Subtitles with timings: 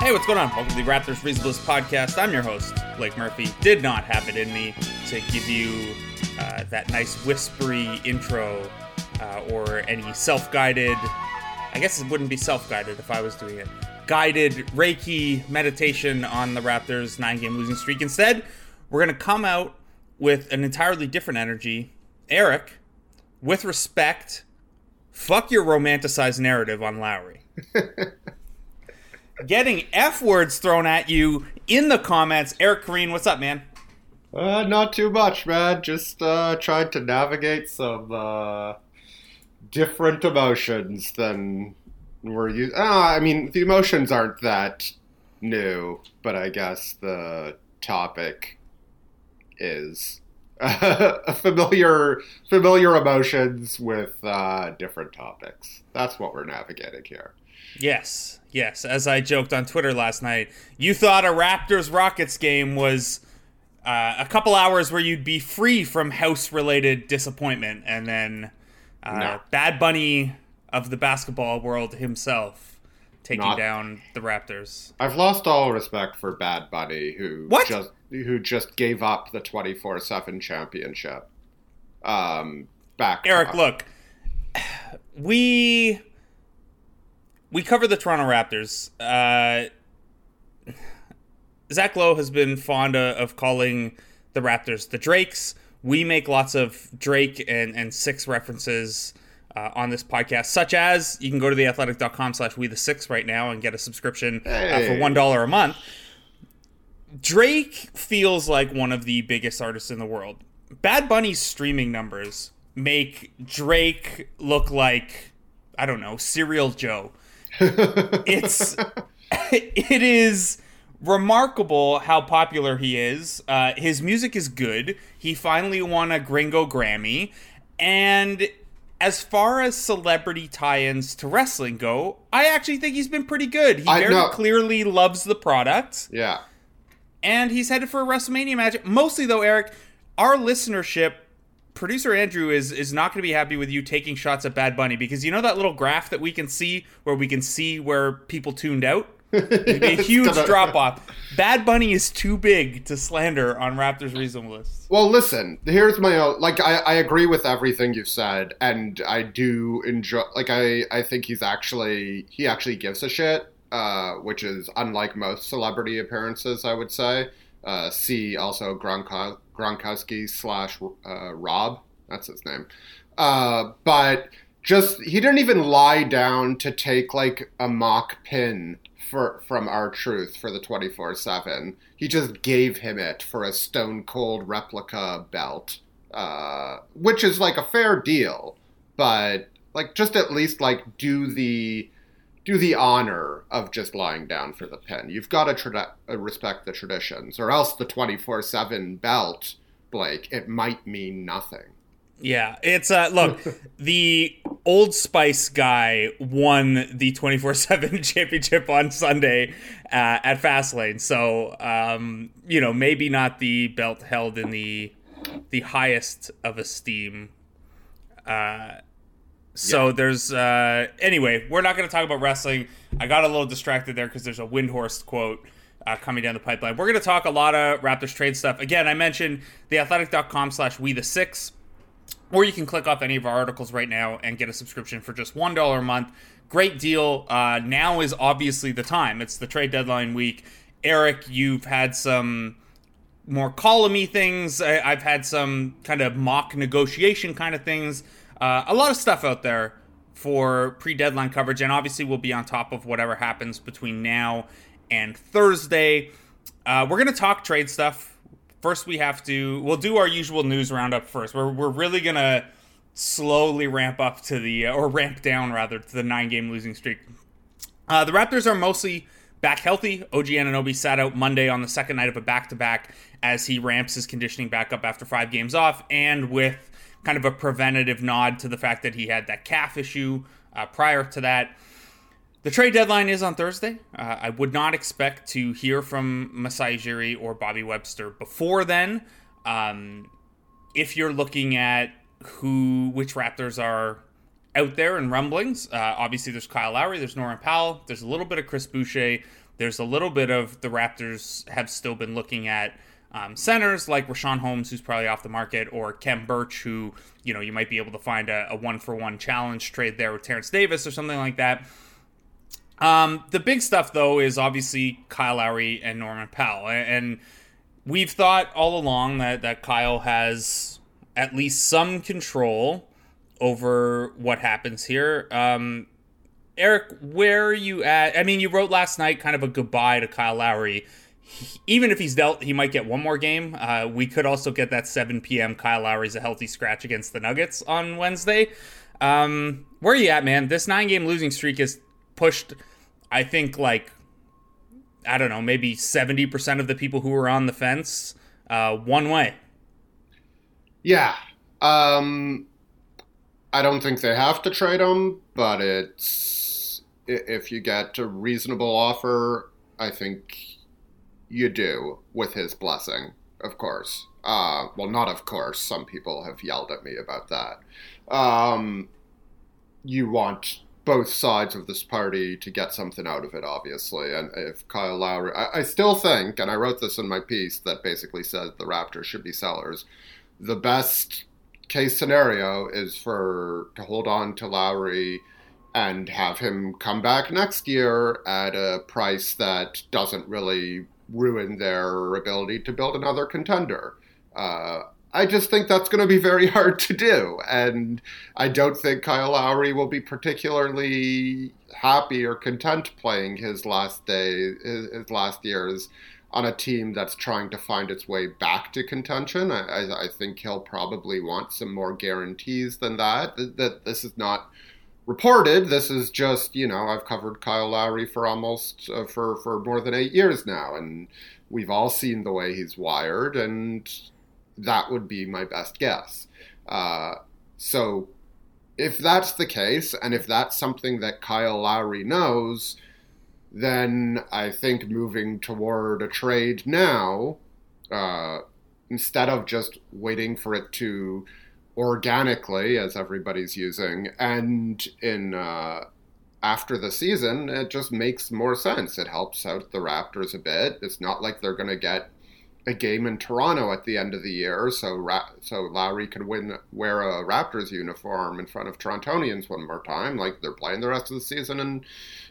[0.00, 0.48] Hey, what's going on?
[0.50, 2.16] Welcome to the Raptors Reasonableness Podcast.
[2.16, 3.48] I'm your host, Blake Murphy.
[3.60, 4.74] Did not have it in me
[5.08, 5.94] to give you
[6.38, 8.68] uh, that nice whispery intro
[9.20, 10.96] uh, or any self guided,
[11.74, 13.68] I guess it wouldn't be self guided if I was doing it,
[14.06, 18.00] guided Reiki meditation on the Raptors' nine game losing streak.
[18.00, 18.42] Instead,
[18.88, 19.74] we're going to come out
[20.20, 21.92] with an entirely different energy.
[22.28, 22.74] Eric,
[23.42, 24.44] with respect,
[25.10, 27.40] fuck your romanticized narrative on Lowry.
[29.46, 32.54] Getting F words thrown at you in the comments.
[32.60, 33.62] Eric Koreen, what's up, man?
[34.32, 35.82] Uh, not too much, man.
[35.82, 38.74] Just uh, trying to navigate some uh,
[39.70, 41.74] different emotions than
[42.22, 42.74] we're used.
[42.74, 44.92] Uh, I mean, the emotions aren't that
[45.40, 48.59] new, but I guess the topic
[49.60, 50.20] is
[50.60, 55.82] uh, familiar familiar emotions with uh, different topics.
[55.92, 57.32] That's what we're navigating here.
[57.78, 58.84] Yes, yes.
[58.84, 63.20] As I joked on Twitter last night, you thought a Raptors Rockets game was
[63.86, 68.50] uh, a couple hours where you'd be free from house related disappointment, and then
[69.02, 69.40] uh, No.
[69.50, 70.34] Bad Bunny
[70.72, 72.79] of the basketball world himself
[73.22, 74.92] taking Not- down the Raptors.
[74.98, 77.66] I've lost all respect for Bad Bunny, who What?
[77.66, 81.28] just who just gave up the twenty four seven championship.
[82.04, 83.84] Um, back Eric, look,
[85.16, 86.00] we
[87.52, 88.90] we cover the Toronto Raptors.
[88.98, 89.68] Uh,
[91.72, 93.96] Zach Lowe has been fond of, of calling
[94.32, 95.54] the Raptors the Drakes.
[95.82, 99.14] We make lots of Drake and, and Six references
[99.56, 103.10] uh, on this podcast, such as you can go to theathletic.com slash we the six
[103.10, 105.76] right now and get a subscription uh, for $1 a month.
[107.20, 110.36] Drake feels like one of the biggest artists in the world.
[110.82, 115.32] Bad Bunny's streaming numbers make Drake look like
[115.80, 117.10] I don't know, Serial Joe.
[117.60, 118.76] it's
[119.50, 120.58] it is
[121.00, 123.42] remarkable how popular he is.
[123.48, 124.96] Uh, his music is good.
[125.18, 127.32] He finally won a Gringo Grammy,
[127.78, 128.46] and
[129.00, 133.80] as far as celebrity tie-ins to wrestling go, I actually think he's been pretty good.
[133.80, 134.28] He I very know.
[134.28, 136.40] clearly loves the product yeah.
[137.22, 138.76] and he's headed for a WrestleMania match.
[138.84, 139.72] Mostly though, Eric,
[140.18, 141.14] our listenership,
[141.72, 144.76] producer Andrew is is not going to be happy with you taking shots at Bad
[144.76, 147.80] Bunny because you know that little graph that we can see where we can see
[147.80, 149.08] where people tuned out.
[149.32, 151.06] It'd be a huge gonna- drop off.
[151.36, 154.86] Bad Bunny is too big to slander on Raptors Reasonable List.
[154.90, 155.58] Well, listen.
[155.64, 156.40] Here's my own.
[156.40, 160.22] Like, I, I agree with everything you've said, and I do enjoy.
[160.34, 165.14] Like, I I think he's actually he actually gives a shit, uh, which is unlike
[165.14, 166.64] most celebrity appearances.
[166.64, 167.28] I would say.
[167.62, 171.80] Uh, see also Gronko- Gronkowski slash uh, Rob.
[172.08, 172.66] That's his name.
[173.18, 174.30] Uh, but
[174.62, 178.78] just he didn't even lie down to take like a mock pin
[179.08, 184.48] for from R-Truth for the 24/7 he just gave him it for a stone cold
[184.48, 185.78] replica belt
[186.12, 188.56] uh, which is like a fair deal
[188.96, 191.88] but like just at least like do the
[192.44, 196.18] do the honor of just lying down for the pin you've got to tra- uh,
[196.18, 199.54] respect the traditions or else the 24/7 belt
[199.90, 201.72] Blake it might mean nothing
[202.20, 203.40] Yeah, it's uh look,
[203.78, 209.54] the Old Spice guy won the 24/7 championship on Sunday
[209.86, 211.00] uh, at Fastlane.
[211.00, 214.92] So, um, you know, maybe not the belt held in the
[215.50, 217.30] the highest of esteem.
[218.26, 218.72] Uh
[219.54, 222.68] so there's uh anyway, we're not going to talk about wrestling.
[222.98, 225.44] I got a little distracted there cuz there's a Windhorse quote
[225.86, 226.76] uh, coming down the pipeline.
[226.76, 228.60] We're going to talk a lot of Raptors trade stuff.
[228.60, 229.40] Again, I mentioned
[229.70, 231.52] theathletic.com slash we the six
[232.32, 235.00] or you can click off any of our articles right now and get a subscription
[235.00, 236.12] for just one dollar a month.
[236.48, 237.26] Great deal.
[237.28, 239.20] Uh, now is obviously the time.
[239.20, 240.44] It's the trade deadline week.
[240.82, 242.56] Eric, you've had some
[243.26, 244.60] more columny things.
[244.60, 248.02] I, I've had some kind of mock negotiation kind of things.
[248.40, 249.74] Uh, a lot of stuff out there
[250.14, 254.46] for pre-deadline coverage, and obviously we'll be on top of whatever happens between now
[254.90, 256.10] and Thursday.
[256.66, 258.09] Uh, we're gonna talk trade stuff
[258.60, 261.34] first we have to we'll do our usual news roundup first.
[261.34, 262.46] We're we're really gonna
[262.94, 266.98] slowly ramp up to the or ramp down rather to the nine game losing streak.
[267.88, 269.06] Uh, the Raptors are mostly
[269.40, 270.04] back healthy.
[270.12, 273.46] OG Anunoby sat out Monday on the second night of a back to back as
[273.46, 276.70] he ramps his conditioning back up after five games off, and with
[277.04, 280.22] kind of a preventative nod to the fact that he had that calf issue
[280.54, 281.56] uh, prior to that.
[282.42, 283.78] The trade deadline is on Thursday.
[283.94, 289.02] Uh, I would not expect to hear from Masai Ujiri or Bobby Webster before then.
[289.44, 290.10] Um,
[290.74, 291.92] if you're looking at
[292.22, 293.98] who, which Raptors are
[294.56, 298.26] out there in rumblings, uh, obviously there's Kyle Lowry, there's Norman Powell, there's a little
[298.26, 299.18] bit of Chris Boucher,
[299.58, 302.72] there's a little bit of the Raptors have still been looking at
[303.12, 306.94] um, centers like Richaun Holmes, who's probably off the market, or Khem Birch, who
[307.24, 309.98] you know you might be able to find a, a one for one challenge trade
[309.98, 311.66] there with Terrence Davis or something like that.
[312.80, 316.68] Um, the big stuff, though, is obviously Kyle Lowry and Norman Powell.
[316.68, 317.20] And
[317.84, 320.80] we've thought all along that, that Kyle has
[321.16, 322.88] at least some control
[323.40, 325.28] over what happens here.
[325.30, 325.86] Um,
[326.56, 328.18] Eric, where are you at?
[328.18, 330.86] I mean, you wrote last night kind of a goodbye to Kyle Lowry.
[331.22, 333.56] He, even if he's dealt, he might get one more game.
[333.58, 335.54] Uh, we could also get that 7 p.m.
[335.54, 338.50] Kyle Lowry's a healthy scratch against the Nuggets on Wednesday.
[339.00, 340.48] Um, where are you at, man?
[340.48, 341.80] This nine game losing streak is
[342.16, 342.52] pushed
[343.10, 343.92] I think like
[345.06, 348.14] I don't know, maybe 70% of the people who were on the fence
[348.48, 349.34] uh, one way.
[350.82, 351.14] Yeah.
[351.60, 352.46] Um,
[353.52, 358.74] I don't think they have to trade him, but it's if you get a reasonable
[358.74, 360.58] offer, I think
[361.28, 364.06] you do with his blessing, of course.
[364.22, 365.58] Uh, well, not of course.
[365.58, 367.60] Some people have yelled at me about that.
[368.14, 368.88] Um,
[369.84, 370.60] you want
[370.90, 374.12] both sides of this party to get something out of it, obviously.
[374.12, 377.60] And if Kyle Lowry, I, I, still think, and I wrote this in my piece
[377.60, 379.84] that basically said the Raptors should be sellers.
[380.40, 381.26] The best
[381.68, 385.20] case scenario is for to hold on to Lowry
[385.76, 392.16] and have him come back next year at a price that doesn't really ruin their
[392.16, 393.94] ability to build another contender.
[394.34, 394.80] Uh,
[395.12, 397.38] I just think that's going to be very hard to do.
[397.48, 398.00] And
[398.36, 404.54] I don't think Kyle Lowry will be particularly happy or content playing his last day,
[404.62, 405.88] his, last years
[406.32, 409.50] on a team that's trying to find its way back to contention.
[409.50, 413.36] I, I, think he'll probably want some more guarantees than that.
[413.36, 414.48] That this is not
[415.06, 415.68] reported.
[415.68, 419.80] This is just you know I've covered Kyle Lowry for almost uh, for for more
[419.80, 421.08] than eight years now, and
[421.50, 423.90] we've all seen the way he's wired and
[424.64, 426.28] that would be my best guess.
[426.68, 427.14] Uh,
[427.56, 428.08] so
[428.78, 432.76] if that's the case, and if that's something that Kyle Lowry knows,
[433.52, 437.36] then I think moving toward a trade now,
[437.90, 438.38] uh,
[438.88, 441.26] instead of just waiting for it to
[441.76, 445.84] organically, as everybody's using, and in uh,
[446.42, 448.98] after the season, it just makes more sense.
[448.98, 450.78] It helps out the Raptors a bit.
[450.80, 452.08] It's not like they're going to get
[452.66, 456.26] a game in Toronto at the end of the year, so Ra- so Lowry could
[456.26, 460.80] win wear a Raptors uniform in front of Torontonians one more time, like they're playing
[460.80, 461.84] the rest of the season in,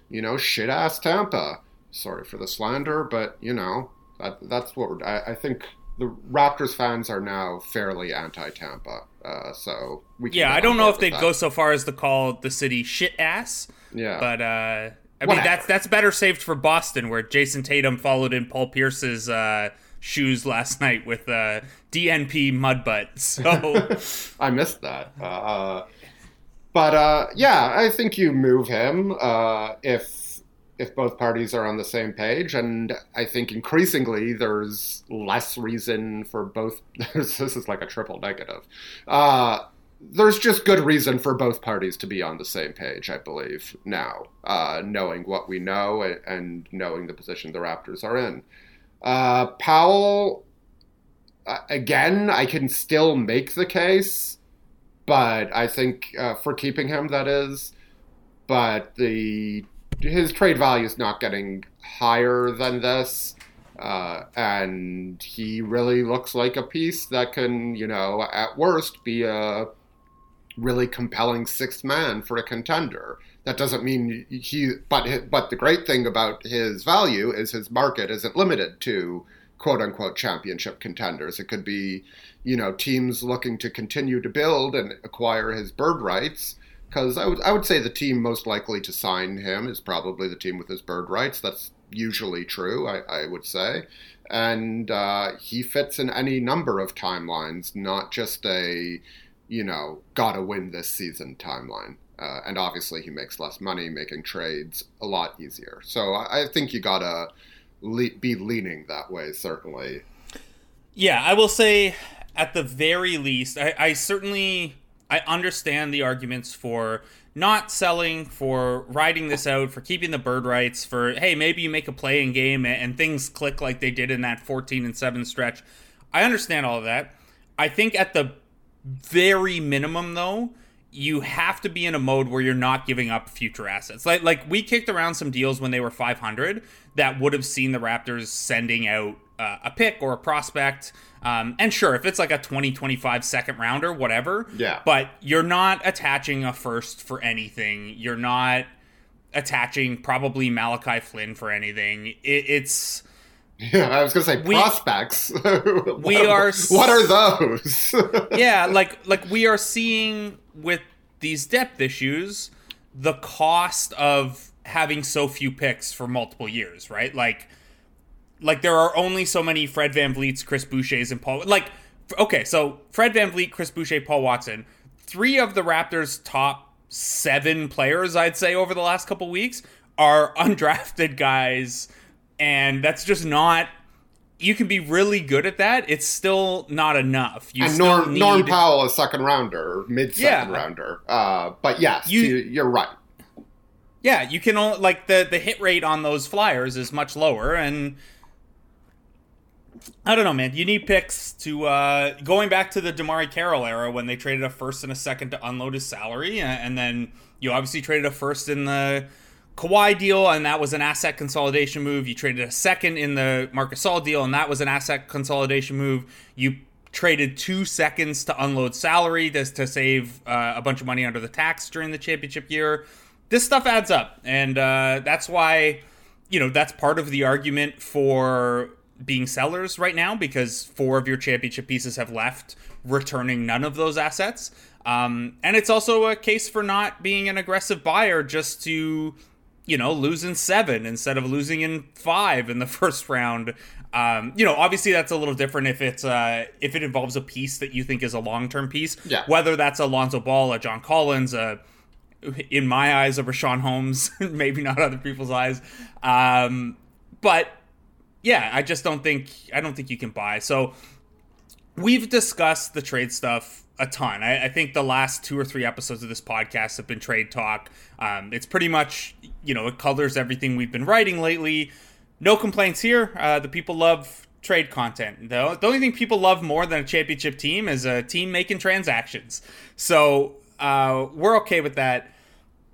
[0.09, 1.61] you know, shit ass Tampa.
[1.91, 3.89] Sorry for the slander, but you know
[4.19, 5.63] that that's what I, I, think
[5.97, 9.01] the Raptors fans are now fairly anti Tampa.
[9.25, 11.21] Uh, so we yeah, I don't know if they'd that.
[11.21, 13.67] go so far as to call the city shit ass.
[13.93, 15.35] Yeah, but uh, I Whatever.
[15.35, 19.27] mean that's that's better saved for Boston, where Jayson Tatum followed in Paul Pierce's.
[19.27, 19.69] Uh,
[19.99, 23.09] shoes last night with uh, DNP Mudbutt.
[23.19, 25.11] So I missed that.
[25.21, 25.85] Uh,
[26.73, 30.41] but uh, yeah, I think you move him uh, if
[30.77, 36.23] if both parties are on the same page, and I think increasingly there's less reason
[36.23, 36.81] for both.
[37.13, 38.61] this is like a triple negative.
[39.07, 39.65] Uh,
[40.01, 43.75] there's just good reason for both parties to be on the same page, I believe,
[43.83, 48.41] now, uh, knowing what we know and knowing the position the Raptors are in.
[49.01, 50.45] Uh, Powell,
[51.47, 54.37] uh, again, I can still make the case,
[55.05, 57.73] but I think uh, for keeping him, that is.
[58.47, 59.65] But the
[60.01, 63.35] his trade value is not getting higher than this.
[63.77, 69.23] Uh, and he really looks like a piece that can, you know, at worst be
[69.23, 69.65] a
[70.57, 73.17] really compelling sixth man for a contender.
[73.45, 78.11] That doesn't mean he, but but the great thing about his value is his market
[78.11, 79.25] isn't limited to
[79.57, 81.39] quote unquote championship contenders.
[81.39, 82.03] It could be,
[82.43, 86.55] you know, teams looking to continue to build and acquire his bird rights.
[86.89, 90.27] Because I would I would say the team most likely to sign him is probably
[90.27, 91.39] the team with his bird rights.
[91.39, 93.85] That's usually true, I, I would say.
[94.29, 99.01] and uh, he fits in any number of timelines, not just a,
[99.47, 101.97] you know, gotta win this season timeline.
[102.19, 105.79] Uh, and obviously, he makes less money making trades a lot easier.
[105.83, 107.29] So I, I think you gotta
[107.81, 110.01] le- be leaning that way, certainly.
[110.93, 111.95] Yeah, I will say,
[112.35, 114.75] at the very least, I, I certainly
[115.09, 120.45] I understand the arguments for not selling, for riding this out, for keeping the bird
[120.45, 123.91] rights, for hey, maybe you make a playing game and, and things click like they
[123.91, 125.63] did in that 14 and 7 stretch.
[126.13, 127.15] I understand all of that.
[127.57, 128.33] I think at the
[128.83, 130.51] very minimum though,
[130.91, 134.05] you have to be in a mode where you're not giving up future assets.
[134.05, 136.63] Like like we kicked around some deals when they were 500
[136.95, 140.91] that would have seen the Raptors sending out uh, a pick or a prospect.
[141.23, 144.47] Um, and sure, if it's like a 2025 second rounder, whatever.
[144.55, 144.81] Yeah.
[144.85, 147.95] But you're not attaching a first for anything.
[147.97, 148.65] You're not
[149.33, 152.07] attaching probably Malachi Flynn for anything.
[152.23, 153.03] It, it's.
[153.59, 155.31] Yeah, I was gonna say We- prospects.
[155.43, 157.93] we What- are What are those?
[158.31, 160.81] yeah, like like we are seeing with
[161.19, 162.51] these depth issues,
[162.95, 167.13] the cost of having so few picks for multiple years, right?
[167.13, 167.47] Like
[168.41, 171.69] like there are only so many Fred VanVleet's, Chris Boucher's, and Paul like
[172.17, 174.65] okay, so Fred VanVleet, Chris Boucher, Paul Watson,
[174.97, 179.61] three of the Raptors' top seven players, I'd say, over the last couple weeks
[179.97, 181.89] are undrafted guys,
[182.39, 183.67] and that's just not.
[184.41, 185.89] You can be really good at that.
[185.89, 187.49] It's still not enough.
[187.53, 190.57] You and still Norm, need, Norm Powell, a second rounder, mid second Yeah.
[190.57, 191.01] rounder.
[191.09, 192.87] Uh, but yes, you, you're right.
[194.01, 197.53] Yeah, you can only like the the hit rate on those flyers is much lower,
[197.53, 197.97] and
[200.05, 200.51] I don't know, man.
[200.55, 204.43] You need picks to uh, going back to the DeMarre Carroll era when they traded
[204.43, 208.11] a first and a second to unload his salary, and then you obviously traded a
[208.11, 209.05] first in the
[209.59, 212.07] Kawhi deal, and that was an asset consolidation move.
[212.07, 215.75] You traded a second in the Marc Gasol deal, and that was an asset consolidation
[215.75, 216.05] move.
[216.35, 216.55] You
[216.93, 221.19] traded two seconds to unload salary to, to save uh, a bunch of money under
[221.19, 222.85] the tax during the championship year.
[223.27, 225.81] This stuff adds up, and uh, that's why
[226.29, 228.69] you know that's part of the argument for
[229.03, 233.75] being sellers right now because four of your championship pieces have left, returning none of
[233.75, 234.51] those assets.
[234.85, 239.15] Um, and it's also a case for not being an aggressive buyer just to,
[239.69, 243.53] you know, lose in seven instead of losing in five in the first round.
[243.93, 247.21] Um, you know, obviously that's a little different if it's uh, if it involves a
[247.21, 248.97] piece that you think is a long term piece.
[249.05, 249.23] Yeah.
[249.27, 251.59] Whether that's a Lonzo Ball, a John Collins, a
[252.49, 255.61] in my eyes, a Richaun Holmes, maybe not other people's eyes.
[256.03, 256.77] Um,
[257.21, 257.47] but
[258.21, 260.39] yeah, I just don't think I don't think you can buy.
[260.39, 260.73] So
[261.79, 264.23] we've discussed the trade stuff a ton.
[264.23, 267.31] I, I think the last two or three episodes of this podcast have been trade
[267.31, 267.71] talk.
[267.97, 271.71] Um, it's pretty much you know it colors everything we've been writing lately.
[272.19, 273.13] No complaints here.
[273.17, 275.29] Uh, the people love trade content.
[275.29, 275.55] though.
[275.55, 279.41] the only thing people love more than a championship team is a team making transactions.
[279.75, 282.13] So uh, we're okay with that.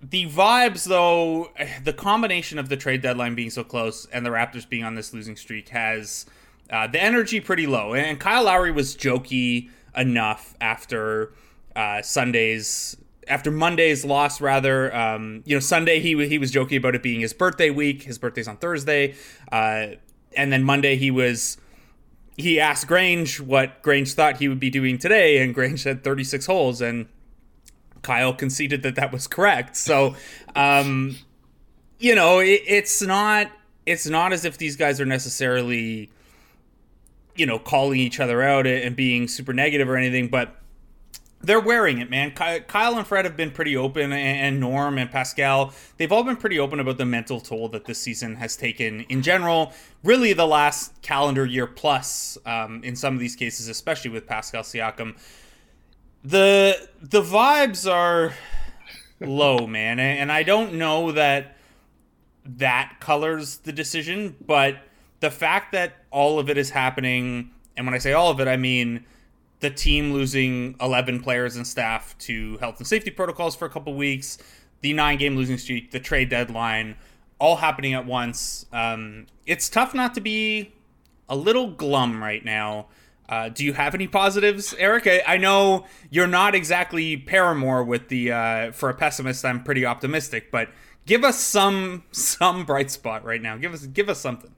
[0.01, 1.51] The vibes, though,
[1.83, 5.13] the combination of the trade deadline being so close and the Raptors being on this
[5.13, 6.25] losing streak has
[6.69, 7.93] uh, the energy pretty low.
[7.93, 11.33] And Kyle Lowry was jokey enough after
[11.75, 14.95] uh, Sunday's after Monday's loss, rather.
[14.95, 18.03] Um, you know, Sunday he he was jokey about it being his birthday week.
[18.03, 19.15] His birthday's on Thursday,
[19.51, 19.87] uh,
[20.35, 21.57] and then Monday he was
[22.37, 26.45] he asked Grange what Grange thought he would be doing today, and Grange said 36
[26.45, 27.07] holes, and
[28.01, 29.75] Kyle conceded that that was correct.
[29.77, 30.15] So,
[30.55, 31.15] um,
[31.97, 33.51] you know, it, it's not
[33.85, 36.09] it's not as if these guys are necessarily,
[37.35, 40.55] you know, calling each other out and being super negative or anything, but
[41.41, 42.31] they're wearing it, man.
[42.31, 46.57] Kyle and Fred have been pretty open, and- Norm and Pascal, they've all been pretty
[46.57, 49.71] open about the mental toll that this season has taken in general.
[50.03, 54.63] Really, the last calendar year plus, um, in some of these cases, especially with Pascal
[54.63, 55.17] Siakam.
[56.23, 58.33] The the vibes are
[59.19, 61.57] low, man, and I don't know that
[62.45, 64.77] that colors the decision, but
[65.19, 68.47] the fact that all of it is happening, and when I say all of it,
[68.47, 69.05] I mean
[69.59, 73.93] the team losing 11 players and staff to health and safety protocols for a couple
[73.95, 74.37] weeks,
[74.79, 76.95] the nine game losing streak, the trade deadline,
[77.37, 78.65] all happening at once.
[78.71, 80.71] Um, it's tough not to be
[81.27, 82.87] a little glum right now.
[83.27, 85.07] Uh, do you have any positives, Eric?
[85.07, 89.43] I, I know you're not exactly Paramore with the uh, for a pessimist.
[89.43, 90.69] I'm pretty optimistic, but
[91.05, 93.57] give us some some bright spot right now.
[93.57, 94.54] Give us give us something.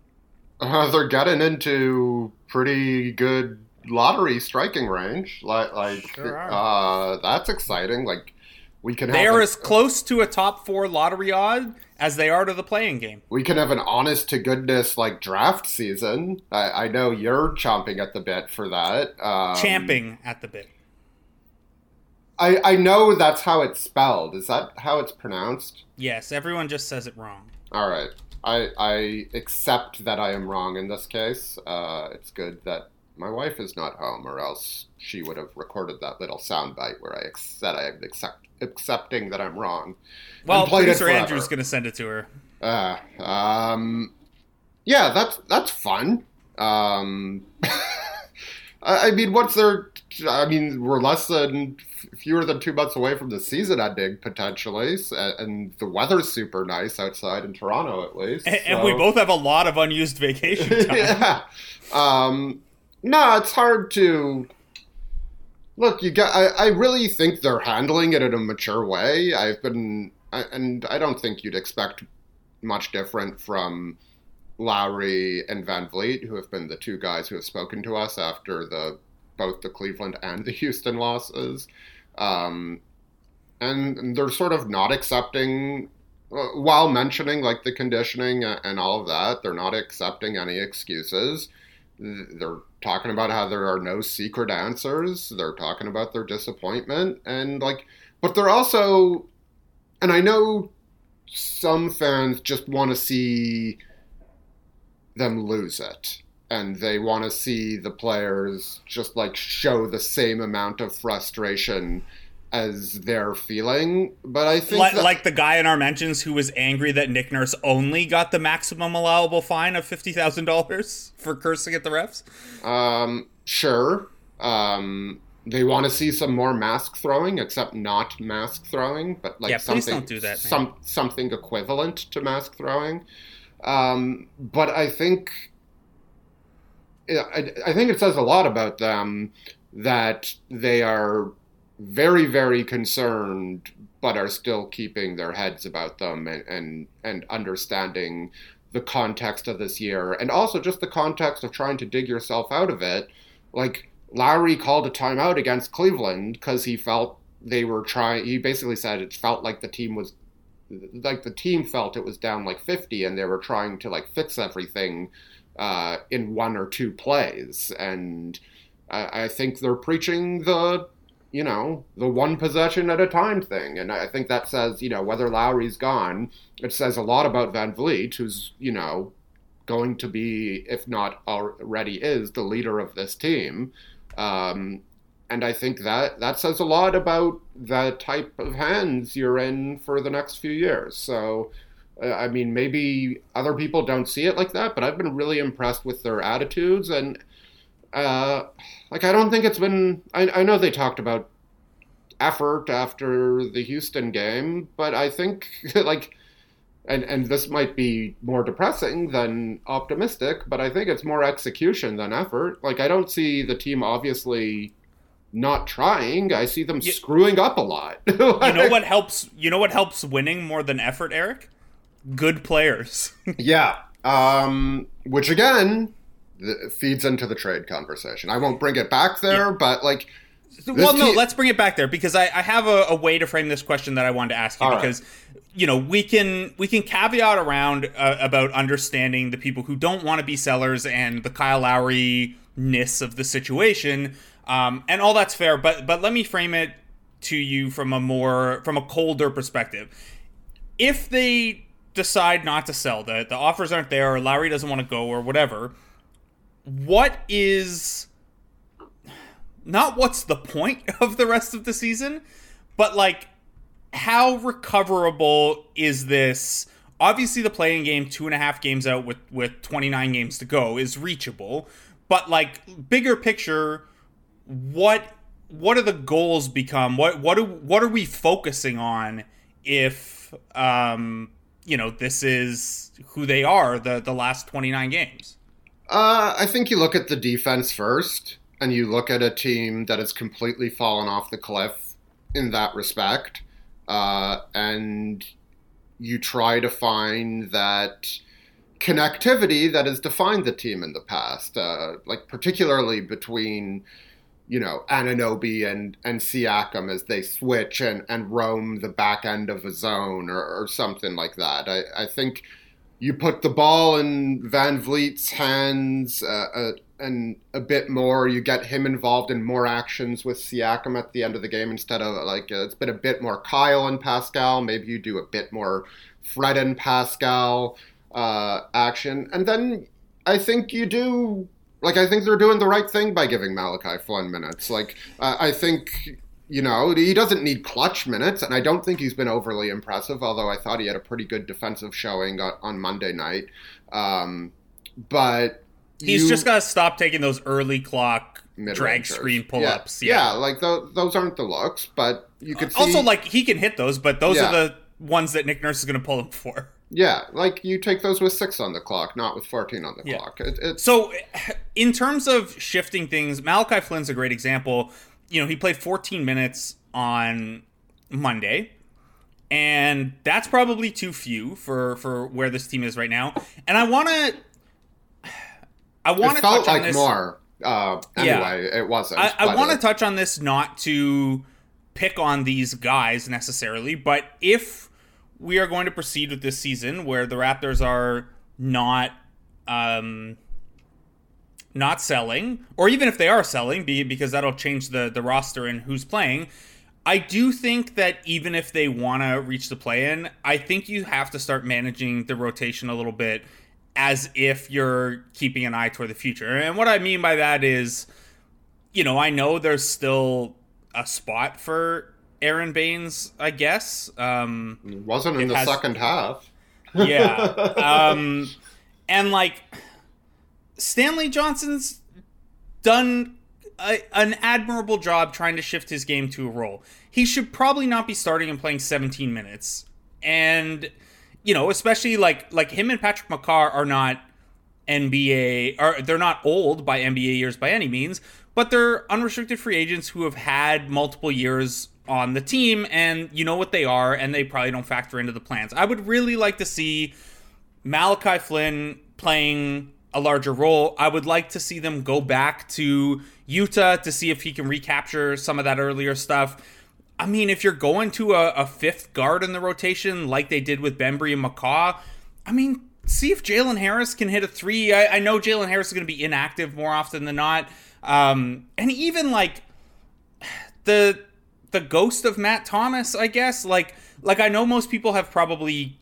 [0.59, 5.41] Uh, they're getting into pretty good lottery striking range.
[5.43, 8.05] Like, like Sure uh, that's exciting.
[8.05, 8.33] Like,
[8.81, 12.15] we can They have are a- as close to a top four lottery odd as
[12.15, 13.21] they are to the playing game.
[13.29, 16.41] we can have an honest to goodness like draft season.
[16.51, 19.15] I, I know you're chomping at the bit for that.
[19.23, 20.69] Um, Champing at the bit.
[22.39, 24.35] I I know that's how it's spelled.
[24.35, 25.83] Is that how it's pronounced?
[25.95, 27.49] Yes, everyone just says it wrong.
[27.71, 28.09] All right.
[28.47, 31.59] I I accept that I am wrong in this case.
[31.67, 35.97] Uh, it's good that my wife is not home, or else she would have recorded
[36.01, 39.95] that little soundbite where I said I am accept, accepting that I'm wrong.
[40.45, 41.09] Well, and played it producer.
[41.09, 42.27] Andrew's going to send it to her.
[42.61, 44.13] Uh, um,
[44.85, 46.23] yeah, that's that's fun.
[46.57, 47.45] Um,
[48.81, 49.91] I, I mean, what's there?
[50.27, 51.77] I mean, we're less than
[52.17, 56.99] fewer than two months away from the season ending potentially, and the weather's super nice
[56.99, 58.47] outside in Toronto, at least.
[58.47, 60.97] And, and we both have a lot of unused vacation time.
[60.97, 61.41] yeah.
[61.93, 62.61] Um,
[63.03, 64.47] no, it's hard to
[65.75, 66.01] look.
[66.01, 66.35] You got.
[66.35, 69.33] I, I really think they're handling it in a mature way.
[69.33, 72.03] I've been, I, and I don't think you'd expect
[72.61, 73.97] much different from
[74.57, 78.65] Lowry and VanVleet, who have been the two guys who have spoken to us after
[78.65, 78.97] the
[79.37, 81.67] both the Cleveland and the Houston losses.
[82.17, 82.81] Um,
[83.61, 85.89] and, they're sort of not accepting
[86.31, 91.49] uh, while mentioning like the conditioning and all of that, they're not accepting any excuses.
[91.99, 95.29] They're talking about how there are no secret answers.
[95.29, 97.85] They're talking about their disappointment and like,
[98.21, 99.25] but they're also,
[100.01, 100.69] and I know
[101.27, 103.77] some fans just want to see
[105.15, 106.21] them lose it.
[106.49, 112.03] And they want to see the players just like show the same amount of frustration
[112.53, 114.13] as they're feeling.
[114.23, 117.09] But I think Like, that- like the guy in our mentions who was angry that
[117.09, 121.83] Nick Nurse only got the maximum allowable fine of fifty thousand dollars for cursing at
[121.83, 122.23] the refs.
[122.65, 124.07] Um, sure.
[124.39, 129.49] Um, they want to see some more mask throwing, except not mask throwing, but like
[129.51, 133.05] Yeah, something, don't do that, some something equivalent to mask throwing.
[133.63, 135.31] Um, but I think,
[137.09, 139.31] I, I think it says a lot about them
[139.73, 141.31] that they are
[141.79, 143.71] very, very concerned,
[144.01, 148.31] but are still keeping their heads about them and and, and understanding
[148.73, 152.51] the context of this year and also just the context of trying to dig yourself
[152.51, 153.07] out of it.
[153.53, 158.25] Like Lowry called a timeout against Cleveland because he felt they were trying.
[158.25, 160.13] He basically said it felt like the team was
[160.93, 164.13] like the team felt it was down like 50 and they were trying to like
[164.13, 165.09] fix everything
[165.57, 167.71] uh, in one or two plays.
[167.79, 168.39] And
[168.89, 170.87] I, I think they're preaching the
[171.31, 173.77] you know the one possession at a time thing.
[173.77, 176.31] And i think that says you know whether lowry's gone
[176.63, 179.11] it says a lot about VanVleet who's you know
[179.67, 183.71] going to be if not already is the leader of this team.
[184.17, 184.81] Um,
[185.29, 189.77] and I think that that says a lot about the type of hands you're in
[189.79, 190.97] for the next few years.
[190.97, 191.51] So,
[192.03, 195.83] I mean, maybe other people don't see it like that, but I've been really impressed
[195.85, 197.17] with their attitudes and,
[197.93, 198.43] uh,
[198.91, 200.01] like, I don't think it's been.
[200.13, 201.29] I, I know they talked about
[202.19, 206.13] effort after the Houston game, but I think like.
[206.89, 211.97] And, and this might be more depressing than optimistic, but I think it's more execution
[211.97, 212.63] than effort.
[212.63, 214.71] Like I don't see the team obviously
[215.33, 216.31] not trying.
[216.31, 217.99] I see them You- screwing up a lot.
[218.07, 219.29] You know what helps?
[219.37, 221.49] You know what helps winning more than effort, Eric?
[222.15, 223.13] Good players.
[223.37, 223.79] Yeah.
[224.03, 225.93] Um, which again
[226.77, 228.29] feeds into the trade conversation.
[228.29, 230.07] I won't bring it back there, but like,
[230.65, 233.27] well, no, let's bring it back there because I, I have a, a way to
[233.27, 234.81] frame this question that I wanted to ask you All right.
[234.81, 235.01] because
[235.53, 240.03] you know we can we can caveat around uh, about understanding the people who don't
[240.03, 244.15] want to be sellers and the Kyle Lowry ness of the situation,
[244.47, 245.57] um, and all that's fair.
[245.57, 246.71] But but let me frame it
[247.21, 249.89] to you from a more from a colder perspective.
[250.79, 251.66] If they
[251.97, 255.05] decide not to sell, the the offers aren't there, or Lowry doesn't want to go,
[255.05, 255.73] or whatever,
[256.63, 258.07] what is
[259.65, 262.21] not what's the point of the rest of the season,
[262.77, 263.27] but like
[263.93, 266.67] how recoverable is this?
[266.99, 270.45] Obviously, the playing game, two and a half games out with with 29 games to
[270.45, 271.67] go, is reachable.
[272.07, 273.85] But like bigger picture,
[274.45, 275.03] what
[275.49, 276.97] what are the goals become?
[276.97, 279.23] What what do what are we focusing on
[279.63, 281.31] if um
[281.67, 285.37] you know this is who they are the the last 29 games?
[285.89, 289.85] Uh, I think you look at the defense first, and you look at a team
[289.85, 291.93] that has completely fallen off the cliff
[292.33, 293.43] in that respect,
[293.87, 295.25] uh, and
[295.99, 298.19] you try to find that
[298.79, 303.83] connectivity that has defined the team in the past, uh, like particularly between
[304.47, 309.49] you know, Anunoby and, and Siakam as they switch and, and roam the back end
[309.49, 311.67] of a zone or, or something like that.
[311.67, 312.43] I, I think
[312.99, 318.27] you put the ball in VanVleet's hands uh, uh, and a bit more.
[318.27, 321.69] You get him involved in more actions with Siakam at the end of the game
[321.69, 324.61] instead of like uh, it's been a bit more Kyle and Pascal.
[324.61, 325.85] Maybe you do a bit more
[326.23, 327.77] Fred and Pascal
[328.15, 329.87] uh, action, and then
[330.25, 331.47] I think you do
[331.81, 334.69] like I think they're doing the right thing by giving Malachi Flynn minutes.
[334.69, 338.99] Like uh, I think you know he doesn't need clutch minutes, and I don't think
[338.99, 340.23] he's been overly impressive.
[340.23, 343.45] Although I thought he had a pretty good defensive showing on, on Monday night,
[343.91, 344.51] um,
[345.09, 345.63] but
[345.99, 349.75] he's you, just got to stop taking those early clock drag screen pull yeah.
[349.75, 350.01] ups.
[350.01, 353.57] Yeah, like th- those aren't the looks, but you could see Also, like he can
[353.57, 354.49] hit those, but those Yeah.
[354.49, 356.69] are the ones that Nick Nurse is going to pull him for.
[356.89, 360.09] Yeah, like you take those with six on the clock, not with fourteen on the
[360.09, 360.17] Yeah.
[360.17, 360.39] clock.
[360.39, 361.11] It, So,
[361.75, 364.91] in terms of shifting things, Malachi Flynn's a great example.
[365.29, 367.63] You know, he played 14 minutes on
[368.09, 368.71] Monday,
[369.51, 373.33] and that's probably too few for for where this team is right now.
[373.67, 374.33] And I want to,
[376.05, 376.95] I want to felt touch on this.
[376.95, 377.39] more.
[377.63, 378.23] Uh, Yeah.
[378.51, 379.19] anyway, it wasn't.
[379.19, 381.43] I, I want to touch on this not to
[381.95, 384.86] pick on these guys necessarily, but if
[385.39, 389.11] we are going to proceed with this season where the Raptors are not
[389.67, 390.37] um,
[391.73, 395.65] not selling, or even if they are selling, be because that'll change the the roster
[395.65, 396.47] and who's playing.
[397.05, 400.89] I do think that even if they want to reach the play in, I think
[400.89, 403.43] you have to start managing the rotation a little bit
[403.95, 406.57] as if you're keeping an eye toward the future.
[406.57, 408.07] And what I mean by that is,
[408.91, 410.57] you know, I know there's still
[410.93, 414.09] a spot for Aron Baynes, I guess.
[414.17, 416.49] Um, It wasn't in the has- second half.
[416.93, 417.73] yeah.
[418.11, 418.49] Um,
[419.09, 419.61] and like
[420.77, 422.01] Stanley Johnson's
[422.83, 423.35] done
[423.79, 426.83] a, an admirable job trying to shift his game to a role.
[427.09, 429.85] He should probably not be starting and playing 17 minutes.
[430.23, 430.89] And
[431.43, 434.21] you know, especially like like him and Patrick McCaw are not
[434.87, 438.21] NBA or they're not old by NBA years by any means,
[438.55, 443.43] but they're unrestricted free agents who have had multiple years on the team and you
[443.45, 445.73] know what they are and they probably don't factor into the plans.
[445.73, 447.13] I would really like to see
[447.83, 450.95] Malachi Flynn playing a larger role.
[450.97, 454.67] I would like to see them go back to Utah to see if he can
[454.67, 456.61] recapture some of that earlier stuff.
[457.19, 460.61] I mean, if you're going to a, a fifth guard in the rotation like they
[460.61, 461.97] did with Bembry and McCaw,
[462.45, 464.93] I mean, see if Jalen Harris can hit a three.
[464.93, 467.67] I, I know Jalen Harris is going to be inactive more often than not.
[468.03, 469.63] Um, and even like
[470.83, 471.19] the
[471.71, 473.65] the ghost of Matt Thomas, I guess.
[473.65, 475.97] Like like I know most people have probably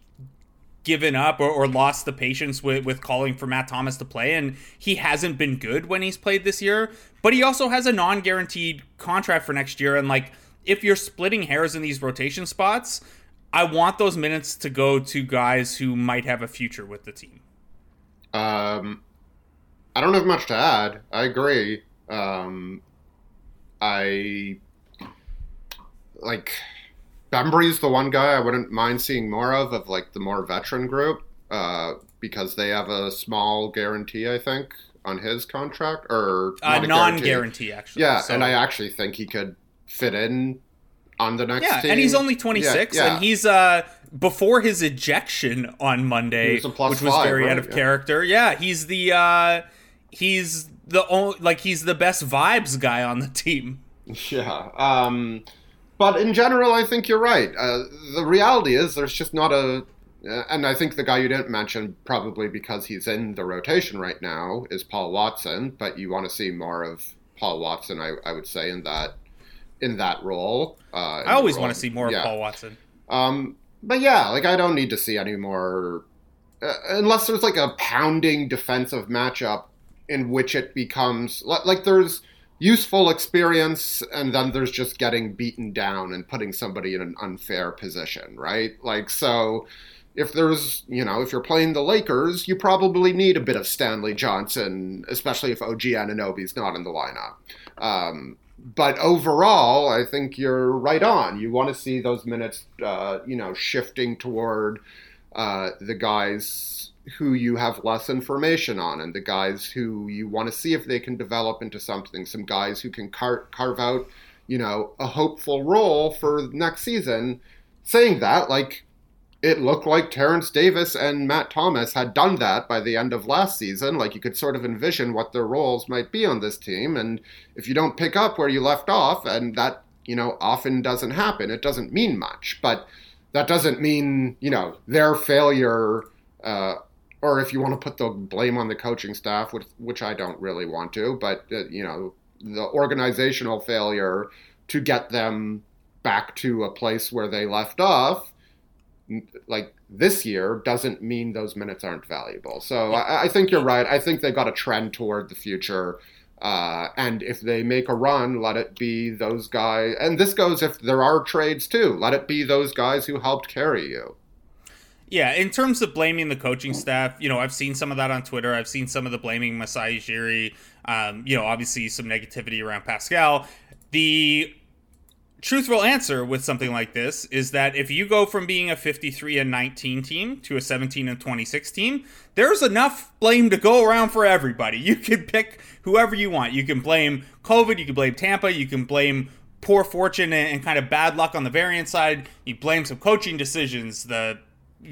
[0.84, 4.36] given up or, or lost the patience with, with calling for Matt Thomas to play,
[4.36, 6.92] and he hasn't been good when he's played this year.
[7.24, 10.32] But he also has a non-guaranteed contract for next year, and like
[10.64, 13.02] if you're splitting hairs in these rotation spots,
[13.52, 17.12] I want those minutes to go to guys who might have a future with the
[17.12, 17.40] team.
[18.34, 19.02] Um,
[19.96, 21.02] I don't have much to add.
[21.12, 21.84] I agree.
[22.10, 22.82] Um,
[23.82, 24.58] I
[26.20, 26.52] like
[27.32, 30.88] Bembry's the one guy I wouldn't mind seeing more of of like the more veteran
[30.88, 34.74] group uh, because they have a small guarantee, I think,
[35.04, 38.02] on his contract or Uh, a non-guarantee, actually.
[38.04, 40.60] Yeah, So- and I actually think he could fit in
[41.20, 41.92] on the next Yeah, team.
[41.92, 43.14] and he's only 26, Yeah, yeah.
[43.16, 43.84] and he's uh
[44.18, 48.24] before his ejection on Monday, which was five, very out of character.
[48.24, 49.62] Yeah, he's the uh
[50.12, 53.82] he's the only like he's the best vibes guy on the team.
[54.30, 54.70] Yeah.
[54.78, 55.44] Um,
[55.98, 57.52] but in general, I think you're right.
[57.58, 57.84] Uh,
[58.16, 59.86] the reality is there's just not a.
[60.28, 64.00] Uh, and I think the guy you didn't mention, probably because he's in the rotation
[64.00, 65.70] right now, is Paul Watson.
[65.78, 67.04] But you want to see more of
[67.38, 69.12] Paul Watson, I, I would say, in that
[69.82, 70.80] in that role.
[70.94, 72.20] Uh, in I always the want to see more Yeah.
[72.20, 72.78] of Paul Watson.
[73.10, 76.06] Um, but yeah, like I don't need to see any more,
[76.62, 79.66] uh, unless there's like a pounding defensive matchup
[80.10, 82.22] in which it becomes li- like there's
[82.60, 87.72] useful experience, and then there's just getting beaten down and putting somebody in an unfair
[87.72, 88.72] position, right?
[88.84, 89.68] Like so.
[90.18, 93.68] If there's, you know, if you're playing the Lakers, you probably need a bit of
[93.68, 97.34] Stanley Johnson, especially if OG Anunoby's not in the lineup.
[97.78, 101.38] Um, but overall, I think you're right on.
[101.40, 104.80] You want to see those minutes, uh, you know, shifting toward
[105.36, 106.85] uh, the guys
[107.18, 110.86] who you have less information on, and the guys who you want to see if
[110.86, 112.26] they can develop into something.
[112.26, 114.08] Some guys who can car- carve out,
[114.48, 117.42] you know, a hopeful role for next season.
[117.84, 118.84] Saying that, like,
[119.46, 123.28] it looked like Terrence Davis and Matt Thomas had done that by the end of
[123.28, 123.96] last season.
[123.96, 126.98] Like you could sort of envision what their roles might be on this team.
[126.98, 127.22] And
[127.56, 131.12] if you don't pick up where you left off, and that, you know, often doesn't
[131.12, 132.58] happen, it doesn't mean much.
[132.60, 132.88] But
[133.34, 136.06] that doesn't mean, you know, their failure,
[136.44, 136.76] uh,
[137.26, 140.14] or if you want to put the blame on the coaching staff, which, which I
[140.14, 144.28] don't really want to, but, uh, you know, the organizational failure
[144.68, 145.64] to get them
[146.04, 148.32] back to a place where they left off
[149.48, 152.62] like this year doesn't mean those minutes aren't valuable.
[152.62, 153.86] So I, I, think you're right.
[153.88, 156.00] I think they've got a trend toward the future.
[156.42, 159.96] Uh, and if they make a run, let it be those guys.
[160.00, 161.94] And this goes if there are trades too.
[161.94, 164.16] Let it be those guys who helped carry you.
[165.08, 168.10] Yeah, in terms of blaming the coaching staff, you know, I've seen some of that
[168.10, 168.54] on Twitter.
[168.56, 170.56] I've seen some of the blaming Masai Ujiri.
[170.86, 173.48] Um, you know, obviously some negativity around Pascal.
[173.92, 174.54] The
[175.42, 179.38] truthful answer with something like this is that if you go from being a 53
[179.38, 184.10] and 19 team to a 17 and 26 team, there's enough blame to go around
[184.10, 184.80] for everybody.
[184.80, 186.54] You can pick whoever you want.
[186.54, 189.30] You can blame COVID, you can blame Tampa, you can blame
[189.62, 192.28] poor fortune and, kind of bad luck on the variant side.
[192.44, 194.40] You blame some coaching decisions, the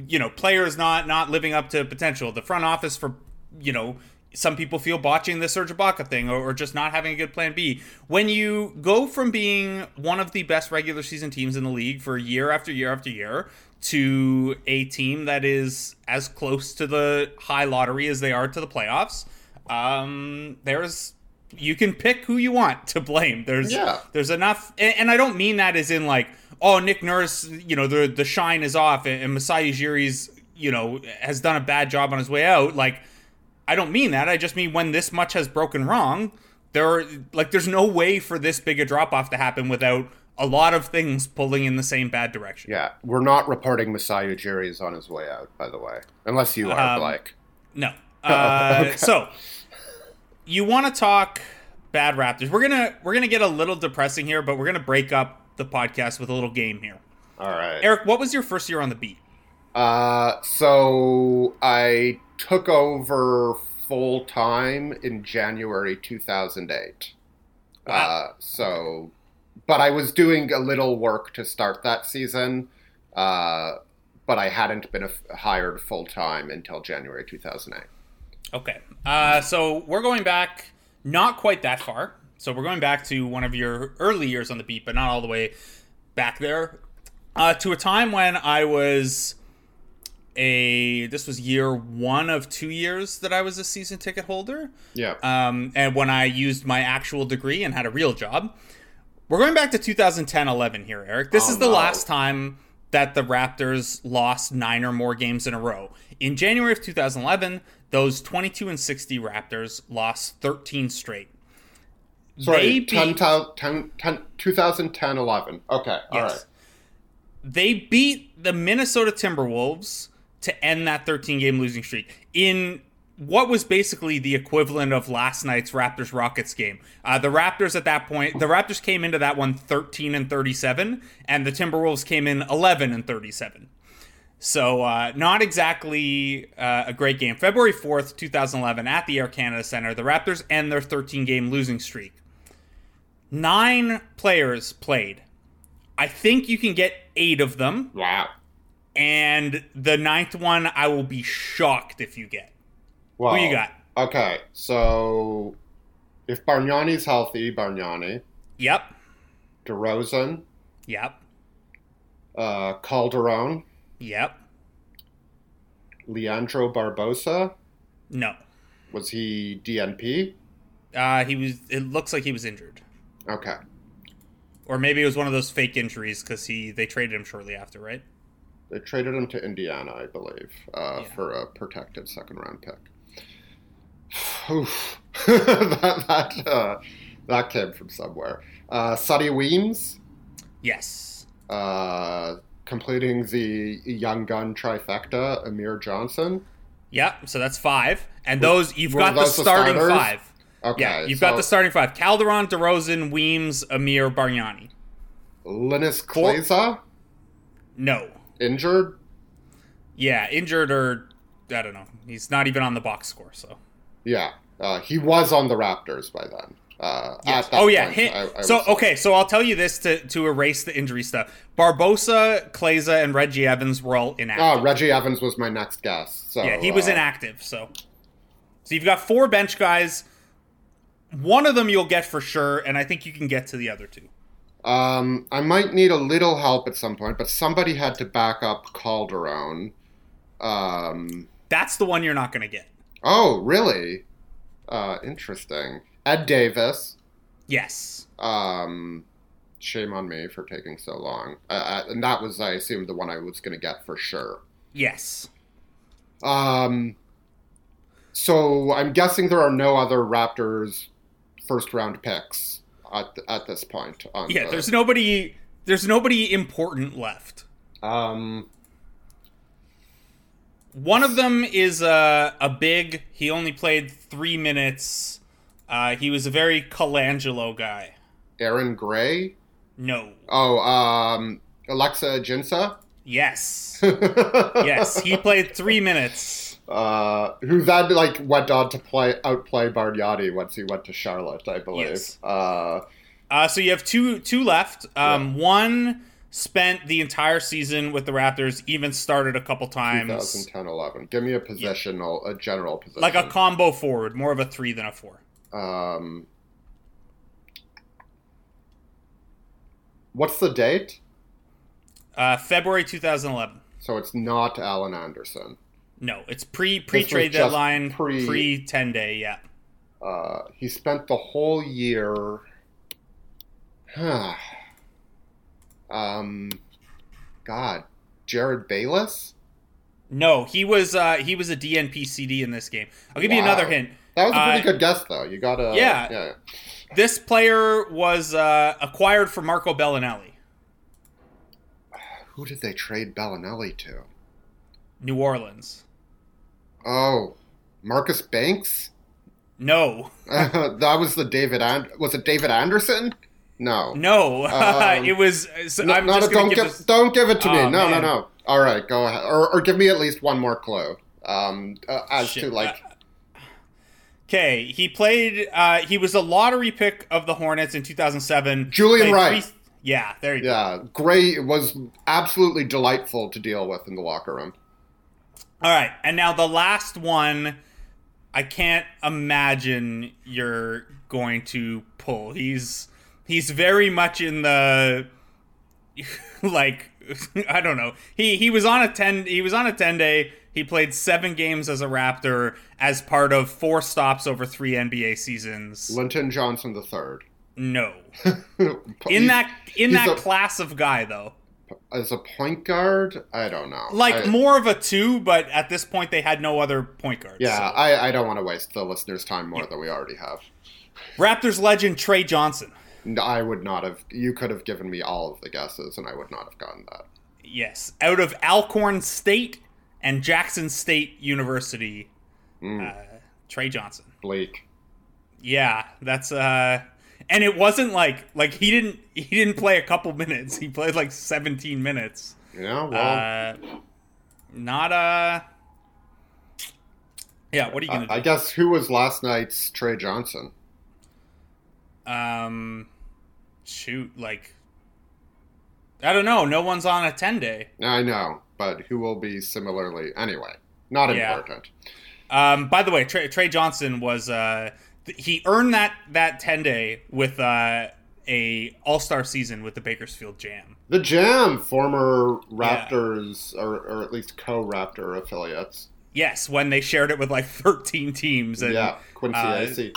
[0.08, 3.16] you know, players not not living up to potential, the front office for
[3.60, 3.98] you know,
[4.34, 7.34] some people feel botching the Serge Ibaka thing or, or, just not having a good
[7.34, 7.82] plan B.
[8.08, 12.02] When you go from being one of the best regular season teams in the league
[12.02, 13.50] for year after year after year
[13.82, 18.60] to a team that is as close to the high lottery as they are to
[18.60, 19.26] the playoffs,
[19.70, 21.14] um, there's
[21.58, 23.46] you can pick who you want to blame.
[23.46, 24.00] There's yeah.
[24.12, 26.28] there's enough, and, and, I don't mean that as in like,
[26.64, 30.72] oh, Nick Nurse, you know, the the shine is off, and, and Masai Ujiri's, you
[30.72, 32.76] know, has done a bad job on his way out.
[32.76, 33.02] Like
[33.68, 34.28] I don't mean that.
[34.28, 36.32] I just mean when this much has broken wrong,
[36.72, 40.08] there are like there's no way for this big a drop off to happen without
[40.38, 42.72] a lot of things pulling in the same bad direction.
[42.72, 46.58] Yeah, we're not reporting Masai Ujiri is on his way out, by the way, unless
[46.58, 47.36] you are, um, Blake.
[47.76, 47.94] No.
[48.24, 48.96] Uh, okay.
[48.96, 49.28] So
[50.46, 51.42] you want to talk
[51.92, 52.50] bad Raptors?
[52.50, 55.66] We're gonna we're gonna get a little depressing here, but we're gonna break up the
[55.66, 56.98] podcast with a little game here.
[57.40, 59.18] All right, Eric, what was your first year on the beat?
[59.76, 63.56] Uh, so I took over
[63.88, 67.14] full time in January 2008.
[67.86, 67.94] Wow.
[67.94, 69.12] Uh, so,
[69.68, 72.70] but I was doing a little work to start that season,
[73.16, 73.78] uh,
[74.26, 77.88] but I hadn't been hired full time until January 2008.
[78.54, 78.80] Okay.
[79.06, 80.72] Uh, so we're going back
[81.04, 82.14] not quite that far.
[82.44, 85.10] So we're going back to one of your early years on the beat, but not
[85.10, 85.54] all the way
[86.14, 86.78] back there.
[87.38, 89.36] Uh, to a time when I was
[90.36, 94.72] a this was year one of two years that I was a season ticket holder.
[94.94, 95.16] Yeah.
[95.24, 98.54] Um, and when I used my actual degree and had a real job.
[99.30, 101.32] We're going back to 2010-11 here, Eric.
[101.32, 101.72] This oh, is the no.
[101.72, 102.58] last time
[102.92, 105.94] that the Raptors lost nine or more games in a row.
[106.20, 111.30] In January of 2011, those 22 and 60 Raptors lost 13 straight.
[112.38, 115.62] Sorry, beat, 10, 10, 10, 2010 11.
[115.70, 116.32] Okay, all yes.
[116.32, 116.46] right.
[117.44, 120.10] They beat the Minnesota Timberwolves
[120.42, 122.82] to end that 13 game losing streak in
[123.18, 126.80] what was basically the equivalent of last night's Raptors Rockets game.
[127.06, 131.02] Uh, the Raptors at that point, the Raptors came into that one 13 and 37,
[131.26, 133.70] and the Timberwolves came in 11 and 37.
[134.40, 137.36] So, uh, not exactly uh, a great game.
[137.36, 141.80] February 4th, 2011, at the Air Canada Center, the Raptors end their 13 game losing
[141.80, 142.14] streak.
[143.34, 145.24] Nine players played.
[145.98, 147.90] I think you can get eight of them.
[147.96, 148.30] Wow.
[148.96, 152.52] And the ninth one, I will be shocked if you get.
[153.18, 153.72] Well, Who you got?
[153.98, 155.56] Okay, so
[156.28, 158.22] if Bargnani's healthy, Bargnani.
[158.60, 158.84] Yep.
[159.66, 160.42] DeRozan.
[160.86, 161.20] Yep.
[162.38, 163.64] Uh, Calderon.
[163.98, 164.38] Yep.
[166.08, 167.56] Leandro Barbosa.
[168.12, 168.36] No.
[168.92, 170.34] Was he DNP?
[170.96, 171.56] Uh, he was.
[171.70, 172.73] It looks like he was injured.
[173.30, 173.56] Okay.
[174.66, 177.56] Or maybe it was one of those fake injuries because he they traded him shortly
[177.56, 178.02] after, right?
[178.70, 181.14] They traded him to Indiana, I believe, uh, yeah.
[181.16, 182.80] for a protected second round pick.
[185.28, 186.80] that that, uh,
[187.28, 188.42] that came from somewhere.
[188.70, 190.00] Uh, Sonny Weems.
[190.62, 191.28] Yes.
[191.50, 196.46] Uh, completing the young gun trifecta, Amir Johnson.
[196.92, 197.28] Yep.
[197.30, 200.22] so that's five, and those you've got the starting the five.
[200.64, 204.70] Okay, yeah, you've so got the starting five: Calderon, DeRozan, Weems, Amir, Bargnani.
[205.46, 206.80] Linas Kleiza.
[207.76, 208.10] No
[208.44, 208.98] injured?
[209.96, 211.10] Yeah, injured or
[211.50, 211.86] I don't know.
[212.08, 213.58] He's not even on the box score, so.
[214.04, 216.54] Yeah, uh, he was on the Raptors by then.
[216.80, 217.48] Uh, Yes.
[217.52, 217.86] Oh yeah.
[217.86, 220.76] point, Hit- I- I so okay, so I'll tell you this to to erase the
[220.76, 221.32] injury stuff.
[221.58, 224.46] Barbosa, Kleiza, and Reggie Evans were all inactive.
[224.46, 226.26] Oh, Reggie Evans was my next guess.
[226.30, 227.42] So yeah, he was uh, inactive.
[227.44, 227.70] So,
[228.64, 230.04] so you've got four bench guys.
[231.22, 233.70] One of them you'll get for sure, and I think you can get to the
[233.70, 234.10] other two.
[234.66, 238.42] Um, I might need a little help at some point, but somebody had to back
[238.42, 239.74] up Calderon.
[240.40, 242.70] Um, That's the one you're not going to get.
[243.04, 244.06] oh, really?
[244.70, 245.82] Uh, interesting.
[246.06, 246.98] Ed Davis.
[247.48, 248.08] Yes.
[248.20, 249.04] Um,
[249.60, 251.36] shame on me for taking so long.
[251.50, 253.98] Uh, uh, and that was, I assume, the one I was going to get for
[253.98, 254.40] sure.
[254.72, 255.30] Yes.
[256.24, 256.96] Um,
[258.14, 260.88] so I'm guessing there are no other Raptors
[261.48, 262.62] first round picks
[262.94, 264.06] at at this point.
[264.14, 264.46] On Yeah.
[264.46, 265.36] the- There's nobody.
[265.66, 267.46] There's nobody important left.
[267.82, 268.48] um.
[270.74, 273.04] One of them is a a big.
[273.12, 275.20] He only played three minutes.
[275.70, 277.96] Uh, he was a very Colangelo guy.
[278.40, 279.36] Aaron Gray.
[279.78, 280.14] No.
[280.30, 282.76] Oh, um, Alexis Ajinça.
[283.06, 283.80] Yes.
[283.84, 285.00] Yes.
[285.02, 286.53] He played three minutes.
[286.74, 291.48] Uh, who then like went on to play outplay Bargnani once he went to Charlotte,
[291.48, 291.90] I believe.
[291.90, 292.18] Yes.
[292.24, 292.80] Uh,
[293.30, 294.88] Uh, so you have two two left.
[294.96, 301.12] Um, One spent the entire season with the Raptors, even started a couple times, 2010-11.
[301.12, 303.02] Give me a positional, a general position.
[303.04, 305.22] like a combo forward, more of a three than a four.
[305.54, 306.26] Um,
[310.14, 311.02] what's the date?
[312.16, 313.60] Uh, February 2011.
[313.78, 315.58] So it's not Alan Anderson.
[316.04, 319.16] No, it's pre pre trade deadline, pre- pre ten day.
[319.16, 319.38] Yeah.
[320.06, 322.40] Uh, he spent the whole year.
[325.90, 326.52] um,
[327.46, 327.84] God,
[328.28, 329.34] Jerryd Bayless.
[330.10, 332.88] No, he was uh, he was a DNP CD in this game.
[333.16, 333.90] I'll give you another hint.
[334.16, 335.24] That was a pretty Uh, good guess, though.
[335.24, 335.72] You gotta.
[335.76, 336.08] yeah.
[336.12, 336.32] Yeah.
[336.96, 340.34] This player was uh, acquired for Marco Belinelli,
[342.36, 344.02] Who did they trade Belinelli to?
[345.02, 345.86] New Orleans.
[346.86, 347.36] Oh,
[347.82, 348.90] Marcus Banks.
[349.60, 351.62] No, that was the David.
[351.62, 353.14] And- was it David Anderson?
[353.60, 353.94] No.
[353.94, 355.48] no, Um, it was.
[355.68, 356.80] So No, I'm no, just no, don't give give, this.
[356.80, 357.60] don't give it to me.
[357.60, 358.02] Oh, No, man.
[358.02, 358.28] no, no.
[358.46, 360.98] All right, go ahead, or, or give me at least one more clue.
[361.26, 362.44] Um, uh, as Shit.
[362.46, 362.82] to like,
[364.28, 365.48] Okay, he played.
[365.54, 368.72] Uh, he was a lottery pick of the Hornets in 2007.
[368.72, 369.44] Julian Wright.
[369.44, 370.50] three- yeah, there you go.
[370.50, 374.54] yeah, Gray was absolutely delightful to deal with in the locker room.
[375.64, 377.58] All right, and now the last one,
[378.34, 382.34] I can't imagine you're going to pull.
[382.34, 382.90] He's
[383.26, 385.08] he's very much in the
[386.44, 386.92] like
[387.50, 387.94] I don't know.
[388.16, 390.34] He he was on a ten he was on a ten day.
[390.54, 395.18] He played seven games as a Raptor as part of four stops over three NBA
[395.18, 395.90] seasons.
[395.90, 397.24] Linton Johnson the third.
[397.56, 397.94] No,
[399.10, 401.34] in that in that a- class of guy though.
[401.92, 403.88] As a point guard, I don't know.
[403.92, 407.22] Like I- more of a two, but at this point they had no other point
[407.22, 407.38] guards.
[407.40, 407.64] Yeah, so.
[407.76, 410.40] I, I don't want to waste the listeners' time more than we already have.
[411.18, 412.72] Raptors legend Trey Johnson.
[413.22, 414.04] I would not have.
[414.10, 416.86] You could have given me all of the guesses, and I would not have gotten
[416.92, 417.06] that.
[417.44, 419.60] Yes, out of Alcorn State
[420.02, 422.10] and Jackson State University.
[422.62, 422.90] Mm.
[422.90, 423.04] Uh,
[423.50, 424.06] Trey Johnson.
[424.22, 424.68] Blake.
[425.42, 426.82] Yeah, that's uh
[427.30, 430.58] and it wasn't like like he didn't he didn't play a couple minutes.
[430.58, 432.36] He played like 17 minutes.
[432.58, 433.58] Yeah, well, Uh
[434.54, 435.42] not uh
[437.52, 440.52] Yeah, what are you going I, I guess who was last night's Trey Johnson?
[442.06, 442.88] Um
[443.64, 444.56] shoot, like
[446.02, 447.70] I don't know, no one's on a 10 day.
[447.82, 450.54] I know, but who will be similarly anyway?
[450.90, 451.36] Not Yeah.
[451.36, 451.70] important.
[452.30, 454.72] Um, by the way, Trey, Trey Johnson was uh,
[455.06, 457.88] he earned that that ten day with uh,
[458.28, 460.76] a All Star season with the Bakersfield Jam.
[460.90, 465.90] The Jam, former Raptors, or, or at least co-Raptor affiliates.
[466.14, 468.62] Yes, when they shared it with like thirteen teams.
[468.62, 469.96] And, yeah, Quincy uh, Acy,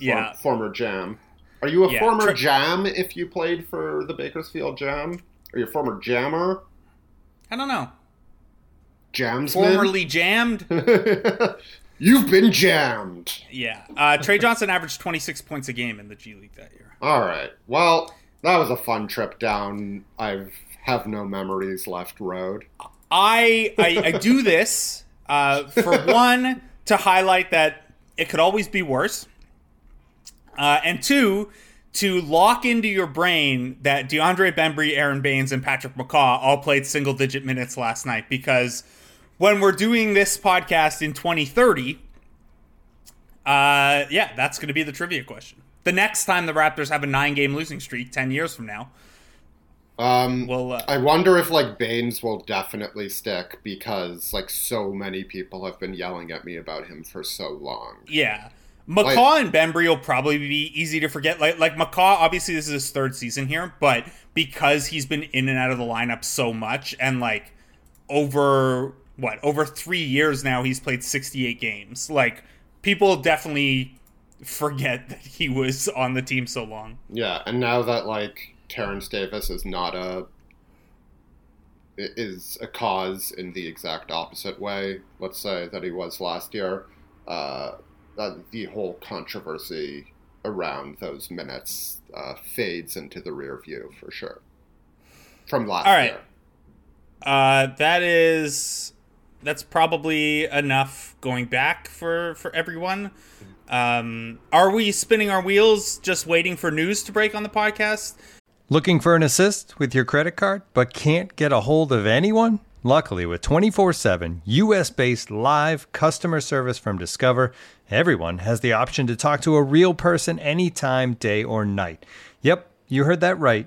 [0.00, 0.34] yeah.
[0.34, 1.18] former Jam.
[1.62, 5.20] Are you a Yeah, former Tre- Jam if you played for the Bakersfield Jam?
[5.52, 6.62] Are you a former Jammer?
[7.50, 7.88] I don't know.
[9.12, 9.52] Jamsman?
[9.52, 10.66] Formerly jammed.
[11.98, 13.42] You've been jammed.
[13.50, 13.82] yeah.
[13.96, 16.96] Uh, Trey Johnson averaged twenty six points a game in the G League that year.
[17.02, 17.50] All right.
[17.66, 20.04] Well, that was a fun trip down.
[20.18, 20.46] I
[20.82, 22.64] have no memories left road.
[23.10, 28.82] I I, I do this uh, for one to highlight that it could always be
[28.82, 29.26] worse,
[30.56, 31.50] uh, and two
[31.94, 36.86] to lock into your brain that DeAndre Bembry, Aron Baynes, and Patrick McCaw all played
[36.86, 38.84] single digit minutes last night because
[39.38, 41.98] when we're doing this podcast in 2030,
[43.46, 45.62] uh, yeah, that's going to be the trivia question.
[45.84, 48.90] the next time the Raptors have a nine game losing streak 10 years from now.
[49.98, 55.24] Um, Well, uh, I wonder if like Baynes will definitely stick because like so many
[55.24, 57.96] people have been yelling at me about him for so long.
[58.06, 58.50] Yeah.
[58.88, 61.40] McCaw and Bembry will probably be easy to forget.
[61.40, 65.48] Like like McCaw, obviously this is his third season here, but because he's been in
[65.48, 67.52] and out of the lineup so much and like
[68.08, 72.08] over what, over three years now he's played sixty eight games.
[72.08, 72.42] Like
[72.82, 73.94] people definitely
[74.44, 76.98] forget that he was on the team so long.
[77.10, 80.26] Yeah, and now that like Terence Davis is not a
[81.98, 86.86] is a cause in the exact opposite way, let's say that he was last year,
[87.26, 87.72] uh,
[88.16, 90.12] that the whole controversy
[90.44, 94.40] around those minutes uh, fades into the rear view for sure.
[95.48, 96.12] From last All right.
[96.12, 96.20] year.
[97.22, 98.92] Uh, that is
[99.42, 103.10] that's probably enough going back for for everyone.
[103.68, 108.14] Um, are we spinning our wheels just waiting for news to break on the podcast?
[108.70, 112.60] Looking for an assist with your credit card but can't get a hold of anyone?
[112.82, 117.52] Luckily, with 24 7 US based live customer service from Discover,
[117.90, 122.06] everyone has the option to talk to a real person anytime, day or night.
[122.40, 123.66] Yep, you heard that right.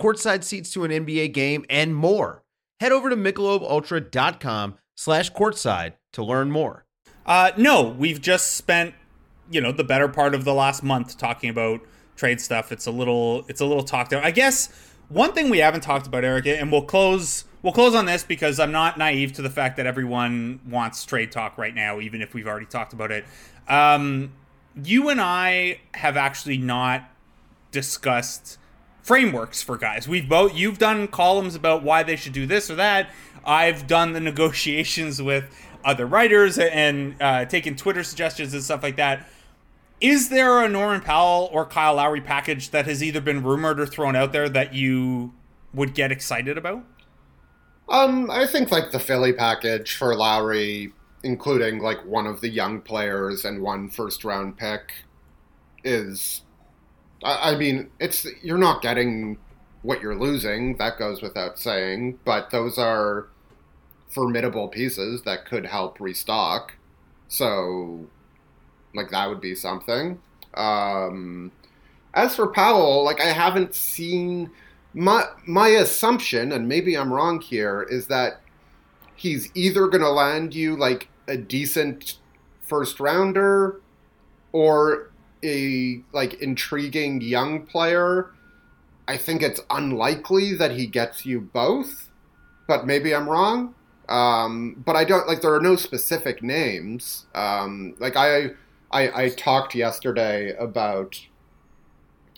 [0.00, 2.44] courtside seats to an NBA game, and more.
[2.80, 6.84] Head over to michelobultra.com slash courtside to learn more.
[7.26, 8.94] Uh, no, we've just spent
[9.50, 11.80] you know the better part of the last month talking about
[12.16, 12.72] trade stuff.
[12.72, 14.24] It's a little it's a little talked out.
[14.24, 14.68] I guess
[15.08, 18.60] one thing we haven't talked about, Eric, and we'll close we'll close on this because
[18.60, 22.34] I'm not naive to the fact that everyone wants trade talk right now, even if
[22.34, 23.24] we've already talked about it.
[23.68, 24.32] Um,
[24.82, 27.10] you and I have actually not
[27.70, 28.58] discussed
[29.08, 30.06] frameworks for guys.
[30.06, 33.10] We've both you've done columns about why they should do this or that.
[33.42, 35.50] I've done the negotiations with
[35.82, 39.26] other writers and uh, taken Twitter suggestions and stuff like that.
[39.98, 43.86] Is there a Norman Powell or Kyle Lowry package that has either been rumored or
[43.86, 45.32] thrown out there that you
[45.72, 46.84] would get excited about?
[47.88, 50.92] Um, I think like the Philly package for Lowry,
[51.22, 54.92] including like one of the young players and one first round pick,
[55.82, 56.42] is.
[57.22, 59.38] I, I mean, it's you're not getting
[59.82, 60.76] what you're losing.
[60.76, 62.18] That goes without saying.
[62.24, 63.28] But those are
[64.08, 66.74] formidable pieces that could help restock.
[67.28, 68.06] So,
[68.94, 70.20] like that would be something.
[70.54, 71.52] Um,
[72.14, 74.50] as for Powell, like I haven't seen
[74.94, 78.40] my my assumption, and maybe I'm wrong here, is that
[79.14, 82.18] he's either going to land you like a decent
[82.62, 83.80] first rounder
[84.52, 85.10] or
[85.44, 88.30] a like intriguing young player.
[89.06, 92.10] I think it's unlikely that he gets you both,
[92.66, 93.74] but maybe I'm wrong.
[94.08, 97.26] Um, but I don't like there are no specific names.
[97.34, 98.50] Um, like I,
[98.90, 101.20] I I talked yesterday about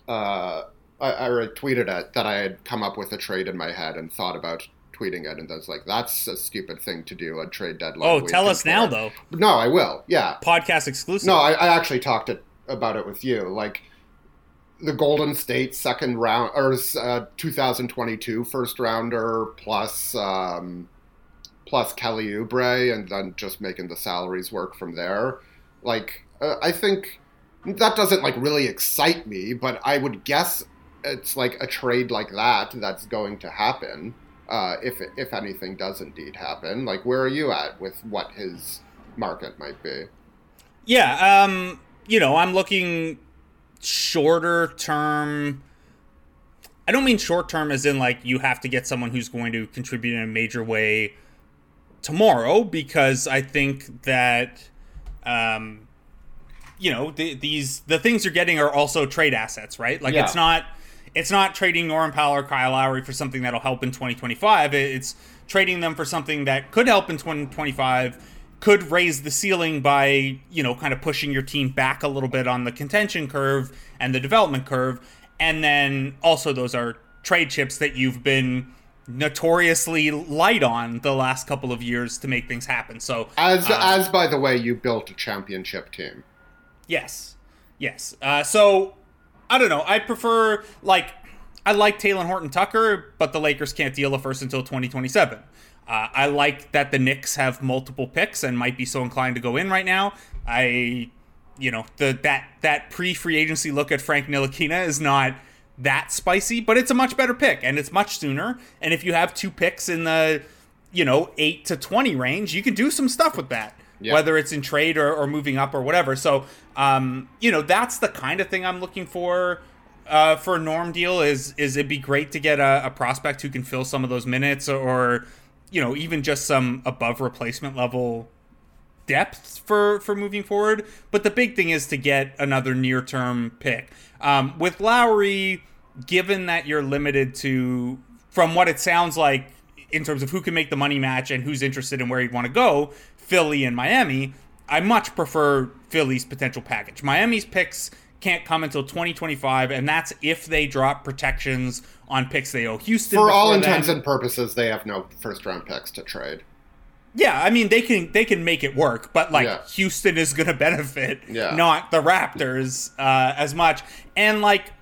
[0.09, 0.65] uh,
[1.01, 3.97] I, I tweeted it that I had come up with a trade in my head
[3.97, 7.41] and thought about tweeting it, and I was like, "That's a stupid thing to do
[7.41, 9.13] a trade deadline." Oh, tell us before." now though.
[9.31, 10.05] No, I will.
[10.09, 10.37] Yeah.
[10.43, 11.27] Podcast exclusive.
[11.27, 13.43] No, I, I actually talked it, about it with you.
[13.43, 13.83] Like
[14.81, 20.89] the Golden State second round or uh, 2022 first rounder plus um,
[21.67, 25.39] plus Kelly Oubre, and then just making the salaries work from there.
[25.83, 27.21] Like uh, I think
[27.65, 30.65] that doesn't like really excite me, but I would guess
[31.05, 34.15] it's like a trade like that that's going to happen
[34.49, 36.85] uh, if if anything does indeed happen.
[36.85, 38.81] Like where are you at with what his
[39.17, 40.05] market might be?
[40.87, 41.81] Yeah, um,
[42.11, 43.19] you know, I'm looking
[43.81, 45.63] shorter term.
[46.89, 49.53] I don't mean short term as in like you have to get someone who's going
[49.53, 51.15] to contribute in a major way
[52.03, 54.69] tomorrow, because I think that,
[55.25, 55.87] um,
[56.81, 60.03] you know, the, these the things you're getting are also trade assets, right?
[60.03, 60.25] Like Yeah.
[60.25, 60.65] it's not
[61.15, 64.75] it's not trading Norman Powell or Kyle Lowry for something that'll help in 2025.
[64.75, 65.15] It's
[65.47, 68.17] trading them for something that could help in 2025,
[68.61, 72.29] could raise the ceiling by, you know, kind of pushing your team back a little
[72.29, 75.01] bit on the contention curve and the development curve.
[75.39, 78.73] And then also, those are trade chips that you've been
[79.09, 83.01] notoriously light on the last couple of years to make things happen.
[83.01, 86.23] So, As uh, as by the way, you built a championship team.
[86.87, 87.37] Yes,
[87.79, 88.17] yes.
[88.21, 88.95] Uh, so
[89.49, 89.83] I don't know.
[89.87, 91.13] I prefer like
[91.65, 95.39] I like Talen Horton-Tucker, but the Lakers can't deal a first until 2027.
[95.91, 99.41] Uh, I like that the Knicks have multiple picks and might be so inclined to
[99.41, 100.13] go in right now.
[100.47, 101.11] I,
[101.59, 105.35] you know, the that that pre free agency look at Frank Ntilikina is not
[105.79, 108.57] that spicy, but it's a much better pick and it's much sooner.
[108.81, 110.43] And if you have two picks in the,
[110.93, 113.77] you know, eight to twenty range, you can do some stuff with that.
[114.01, 114.15] Yeah.
[114.15, 116.15] Whether it's in trade or, or moving up or whatever.
[116.15, 116.45] So,
[116.77, 119.61] um, you know, that's the kind of thing I'm looking for
[120.07, 121.21] uh, for a norm deal.
[121.21, 124.09] Is is it'd be great to get a, a prospect who can fill some of
[124.09, 125.27] those minutes, or
[125.71, 128.29] you know, even just some above replacement level
[129.07, 130.87] depth for for moving forward.
[131.11, 133.91] But the big thing is to get another near term pick.
[134.21, 135.63] Um, with Lowry,
[136.07, 137.99] given that you're limited to,
[138.29, 139.49] from what it sounds like,
[139.91, 142.33] in terms of who can make the money match and who's interested in where you'd
[142.33, 144.35] want to go, Philly and Miami,
[144.69, 147.03] I much prefer Philly's potential package.
[147.03, 147.91] Miami's picks
[148.21, 153.19] can't come until 2025, and that's if they drop protections on picks they owe Houston.
[153.19, 156.43] For all intents and purposes, they have no first round picks to trade.
[157.15, 159.65] Yeah, I mean they can they can make it work, but like yeah.
[159.69, 161.57] Houston is going to benefit, yeah.
[161.57, 163.83] not the Raptors uh, as much.
[164.17, 164.73] And like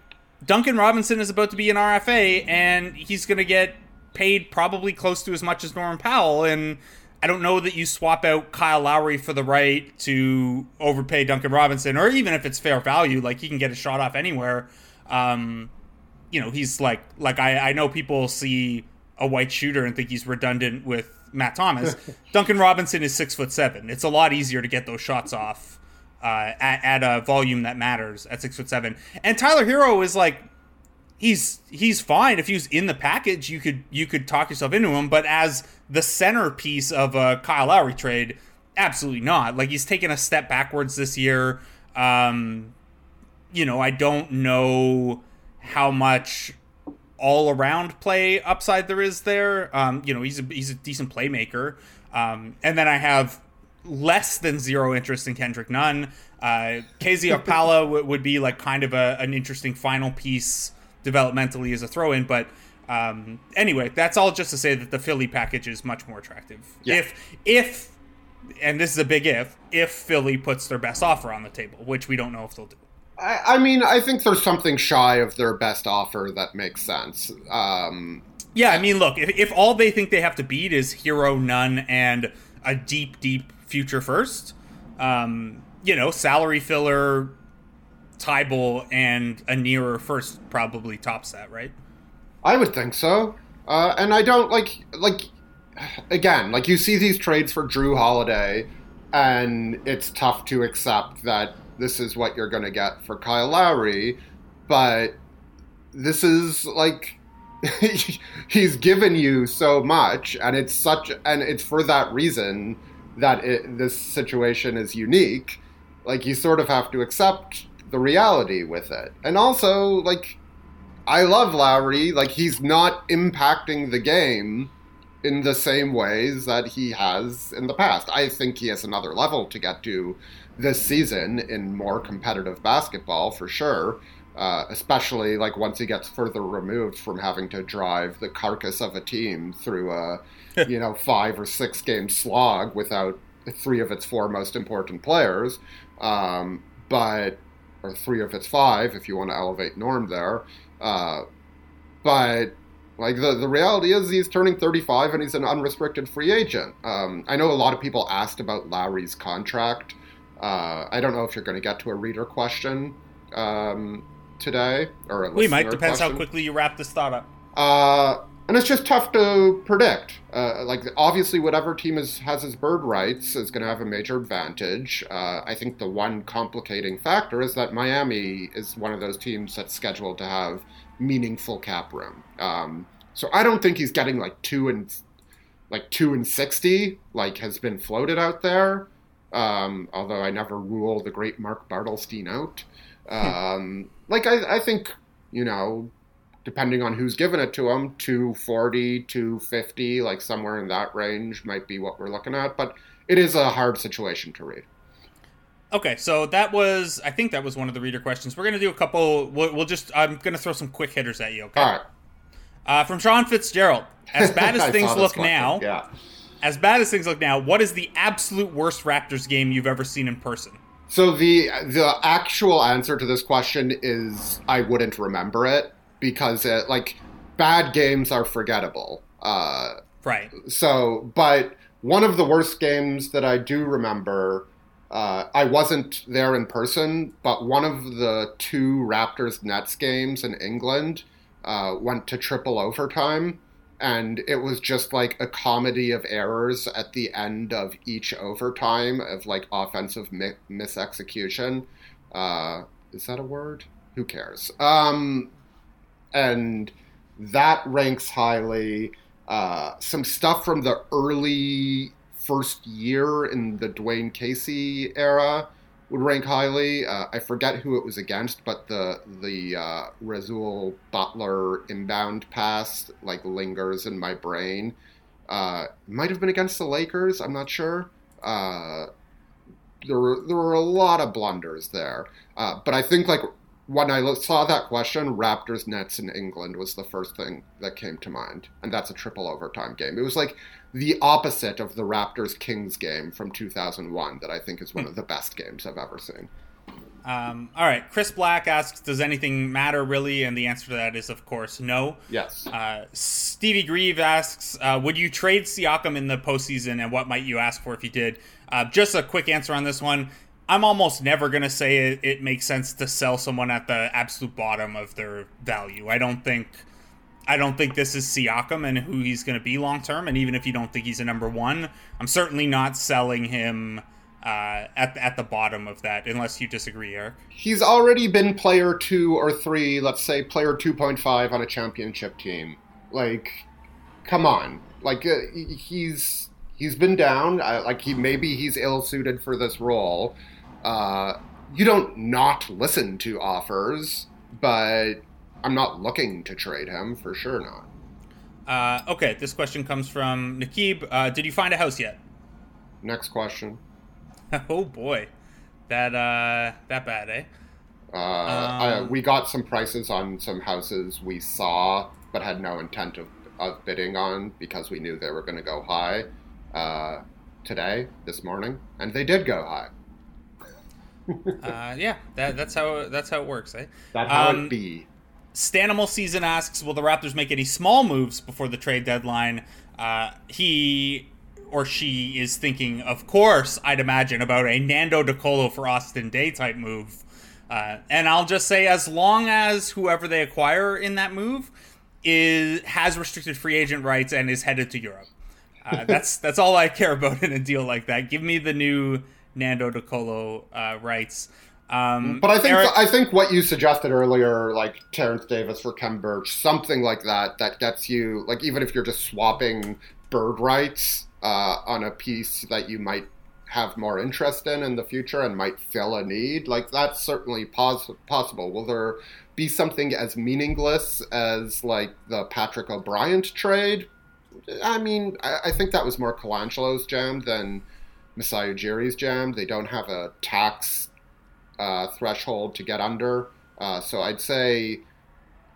[0.45, 3.77] Duncan Robinson is about to be an RFA, and he's going to get
[4.15, 6.79] paid probably close to as much as Norman Powell, and
[7.23, 11.51] I don't know that you swap out Kyle Lowry for the right to overpay Duncan
[11.51, 14.69] Robinson, or even if it's fair value, like he can get a shot off anywhere.
[15.09, 15.71] Um,
[16.31, 18.85] you know, he's like like I, I know people see
[19.19, 21.97] a white shooter and think he's redundant with Matt Thomas.
[22.33, 23.91] Duncan Robinson is six foot seven.
[23.91, 25.79] It's a lot easier to get those shots off
[26.23, 28.97] uh, at, at a volume that matters at six foot seven.
[29.23, 30.43] And Tyler Herro is like
[31.17, 33.51] he's he's fine if he was in the package.
[33.51, 37.67] You could you could talk yourself into him, but as the centerpiece of a Kyle
[37.67, 38.39] Lowry trade,
[38.77, 39.57] absolutely not.
[39.57, 41.61] Like he's taken a step backwards this year.
[41.97, 42.75] Um,
[43.53, 45.23] you know, I don't know
[45.61, 46.53] how much
[47.19, 49.75] all around play upside there is there.
[49.77, 51.77] Um, you know, he's a he's a decent playmaker.
[52.13, 53.41] Um, and then I have
[53.85, 56.13] less than zero interest in Kendrick Nunn.
[56.41, 60.73] Uh, KZ Okpala w- would be like kind of a, an interesting final piece
[61.05, 62.25] developmentally as a throw in.
[62.25, 62.49] But
[62.89, 66.61] um, anyway, that's all just to say that the Philly package is much more attractive.
[66.85, 66.97] Yeah.
[66.97, 67.91] If if
[68.63, 71.79] and this is a big if if Philly puts their best offer on the table,
[71.85, 72.77] which we don't know if they'll do.
[73.19, 77.33] I, I mean, I think there's something shy of their best offer that makes sense.
[77.51, 78.23] Um,
[78.55, 81.41] yeah, I mean, look, if, if all they think they have to beat is Herro,
[81.41, 82.33] Nunn, and
[82.65, 84.55] a deep, deep future first,
[84.99, 87.31] um, you know, salary filler,
[88.19, 91.71] Thybulle and a nearer first probably tops that, right?
[92.45, 93.37] I would think so.
[93.67, 95.23] Uh, and I don't like like
[96.11, 98.67] again like you see these trades for Jrue Holiday,
[99.13, 103.49] and it's tough to accept that this is what you're going to get for Kyle
[103.49, 104.19] Lowry,
[104.69, 105.15] but
[105.93, 107.19] this is like
[108.49, 112.77] he's given you so much, and it's such and it's for that reason
[113.17, 115.61] that it, this situation is unique.
[116.05, 119.13] Like you sort of have to accept the reality with it.
[119.25, 120.39] And also, like,
[121.07, 122.13] I love Lowry.
[122.13, 124.71] Like, he's not impacting the game
[125.25, 128.09] in the same ways that he has in the past.
[128.13, 130.17] I think he has another level to get to
[130.59, 134.01] this season in more competitive basketball for sure.
[134.37, 138.95] Uh, especially like once he gets further removed from having to drive the carcass of
[138.95, 140.21] a team through a
[140.69, 143.19] you know five or six game slog without
[143.57, 145.59] three of its four most important players.
[146.01, 147.39] Um, but
[147.83, 150.43] or three of its five, if you want to elevate Norm there.
[150.81, 151.23] Uh,
[152.03, 152.53] but
[152.99, 156.75] like the the reality is, he's turning 35 and he's an unrestricted free agent.
[156.85, 159.95] Um, I know a lot of people asked about Lowry's contract.
[160.41, 162.95] Uh, I don't know if you're going to get to a reader question
[163.35, 164.05] um,
[164.39, 166.13] today or a we might depends question.
[166.13, 167.27] how quickly you wrap this thought up.
[167.57, 170.21] Uh, and it's just tough to predict.
[170.33, 173.85] Uh, like obviously, whatever team is, has his bird rights is going to have a
[173.85, 175.05] major advantage.
[175.11, 179.55] Uh, I think the one complicating factor is that Miami is one of those teams
[179.55, 180.63] that's scheduled to have
[180.99, 182.23] meaningful cap room.
[182.39, 184.95] Um, so I don't think he's getting like two and
[185.71, 188.89] like two and sixty, like has been floated out there.
[189.33, 192.65] Um, although I never rule the great Mark Bartelstein out.
[193.09, 194.95] Um, like I, I think
[195.31, 195.91] you know
[196.49, 201.69] depending on who's given it to him, 240, 250, like somewhere in that range might
[201.69, 202.57] be what we're looking at.
[202.57, 202.75] But
[203.07, 204.63] it is a hard situation to read.
[205.75, 208.35] Okay, so that was, I think that was one of the reader questions.
[208.35, 210.91] We're going to do a couple, we'll, we'll just, I'm going to throw some quick
[210.91, 211.61] hitters at you, okay?
[211.61, 211.81] All right.
[212.65, 213.85] Uh, from Sean Fitzgerald.
[214.15, 215.87] As bad as things look now, yeah.
[216.43, 219.85] As bad as things look now, what is the absolute worst Raptors game you've ever
[219.85, 220.53] seen in person?
[220.89, 226.69] So the the actual answer to this question is I wouldn't remember it because it,
[226.69, 226.97] like
[227.37, 229.03] bad games are forgettable.
[229.21, 229.75] Uh,
[230.05, 230.31] Right.
[230.47, 234.47] so, but one of the worst games that I do remember,
[234.91, 240.35] uh, I wasn't there in person, but one of the two Raptors Nets games in
[240.35, 241.03] England
[241.45, 243.39] uh, went to triple overtime.
[243.81, 249.01] And it was just like a comedy of errors at the end of each overtime
[249.01, 251.65] of like offensive mi- misexecution.
[252.13, 253.65] Uh, is that a word?
[253.95, 254.51] Who cares?
[254.59, 255.31] Um,
[256.13, 256.73] and
[257.19, 258.93] that ranks highly.
[259.29, 265.49] Uh, some stuff from the early first year in the Dwane Casey era
[265.91, 266.87] would rank highly.
[266.87, 272.91] Uh, I forget who it was against, but the the uh, Rasual Butler inbound pass
[273.03, 274.75] like lingers in my brain.
[275.29, 277.21] Uh, might have been against the Lakers.
[277.21, 277.91] I'm not sure.
[278.23, 278.87] Uh,
[279.87, 283.21] there were there were a lot of blunders there, uh, but I think like
[283.67, 287.99] when I saw that question, Raptors Nets in England was the first thing that came
[287.99, 289.99] to mind, and that's a triple overtime game.
[289.99, 290.37] It was like
[290.73, 294.97] the opposite of the Raptors Kings game from 2001 that I think is one of
[294.97, 296.29] the best games I've ever seen.
[297.05, 297.91] Um, all right.
[297.91, 301.59] Chris Black asks, "Does anything matter really?" And the answer to that is, of course,
[301.59, 301.97] no.
[302.11, 302.47] Yes.
[302.47, 307.23] Uh, Stevie Grieve asks, uh, "Would you trade Siakam in the postseason, and what might
[307.23, 308.19] you ask for if you did?"
[308.51, 310.11] Uh, just a quick answer on this one.
[310.51, 314.35] I'm almost never gonna say it, it makes sense to sell someone at the absolute
[314.37, 315.89] bottom of their value.
[315.89, 316.49] I don't think,
[317.29, 320.09] I don't think this is Siakam and who he's gonna be long term.
[320.09, 321.69] And even if you don't think he's a number one,
[322.01, 323.83] I'm certainly not selling him
[324.23, 327.15] uh, at at the bottom of that, unless you disagree, Eric.
[327.29, 332.57] He's already been player two or three, let's say player 2.5 on a championship team.
[332.91, 333.31] Like,
[334.05, 334.61] come on.
[334.83, 337.39] Like, uh, he's he's been down.
[337.39, 340.17] Like, he maybe he's ill suited for this role.
[340.65, 341.15] Uh,
[341.55, 344.07] you don't not listen to offers,
[344.41, 344.95] but
[345.45, 347.41] I'm not looking to trade him for sure.
[347.41, 347.69] Not.
[348.47, 350.87] Uh, okay, this question comes from Nakib.
[350.91, 351.99] Uh, did you find a house yet?
[352.83, 353.59] Next question.
[354.49, 355.09] oh boy,
[355.69, 357.25] that uh, that bad, eh?
[357.93, 362.59] Uh, I, Um, we got some prices on some houses we saw, but had no
[362.59, 363.09] intent of,
[363.39, 366.05] of bidding on because we knew they were going to go high
[366.55, 367.03] uh,
[367.45, 369.69] today, this morning, and they did go high.
[371.43, 373.65] Uh, yeah, that, that's how that's how it works, eh?
[373.95, 374.87] That how Um, it be.
[375.35, 379.45] Stanimal season asks, will the Raptors make any small moves before the trade deadline?
[379.79, 381.09] Uh, he
[381.51, 386.11] or she is thinking, of course, I'd imagine about a Nando De Colo for Austin
[386.11, 387.05] Daye type move.
[387.51, 391.51] Uh, and I'll just say, as long as whoever they acquire in that move
[392.05, 395.09] is has restricted free agent rights and is headed to Europe,
[395.65, 398.11] uh, that's that's all I care about in a deal like that.
[398.11, 399.03] Give me the new
[399.35, 401.31] Nando De Colo uh, rights.
[401.71, 405.73] Um, But I think Eric- I think what you suggested earlier, like Terence Davis for
[405.73, 409.79] Khem Birch, something like that, that gets you like even if you're just swapping
[410.11, 413.07] bird rights uh, on a piece that you might
[413.51, 417.45] have more interest in in the future and might fill a need, like that's certainly
[417.45, 418.51] pos- possible.
[418.51, 418.97] Will there
[419.37, 423.89] be something as meaningless as like the Patrick O'Bryant trade?
[424.63, 427.63] I mean, I, I think that was more Colangelo's jam than
[428.17, 429.33] Masai Ujiri's jam.
[429.33, 430.89] They don't have a tax
[431.59, 433.29] uh, threshold to get under.
[433.59, 434.81] Uh, so I'd say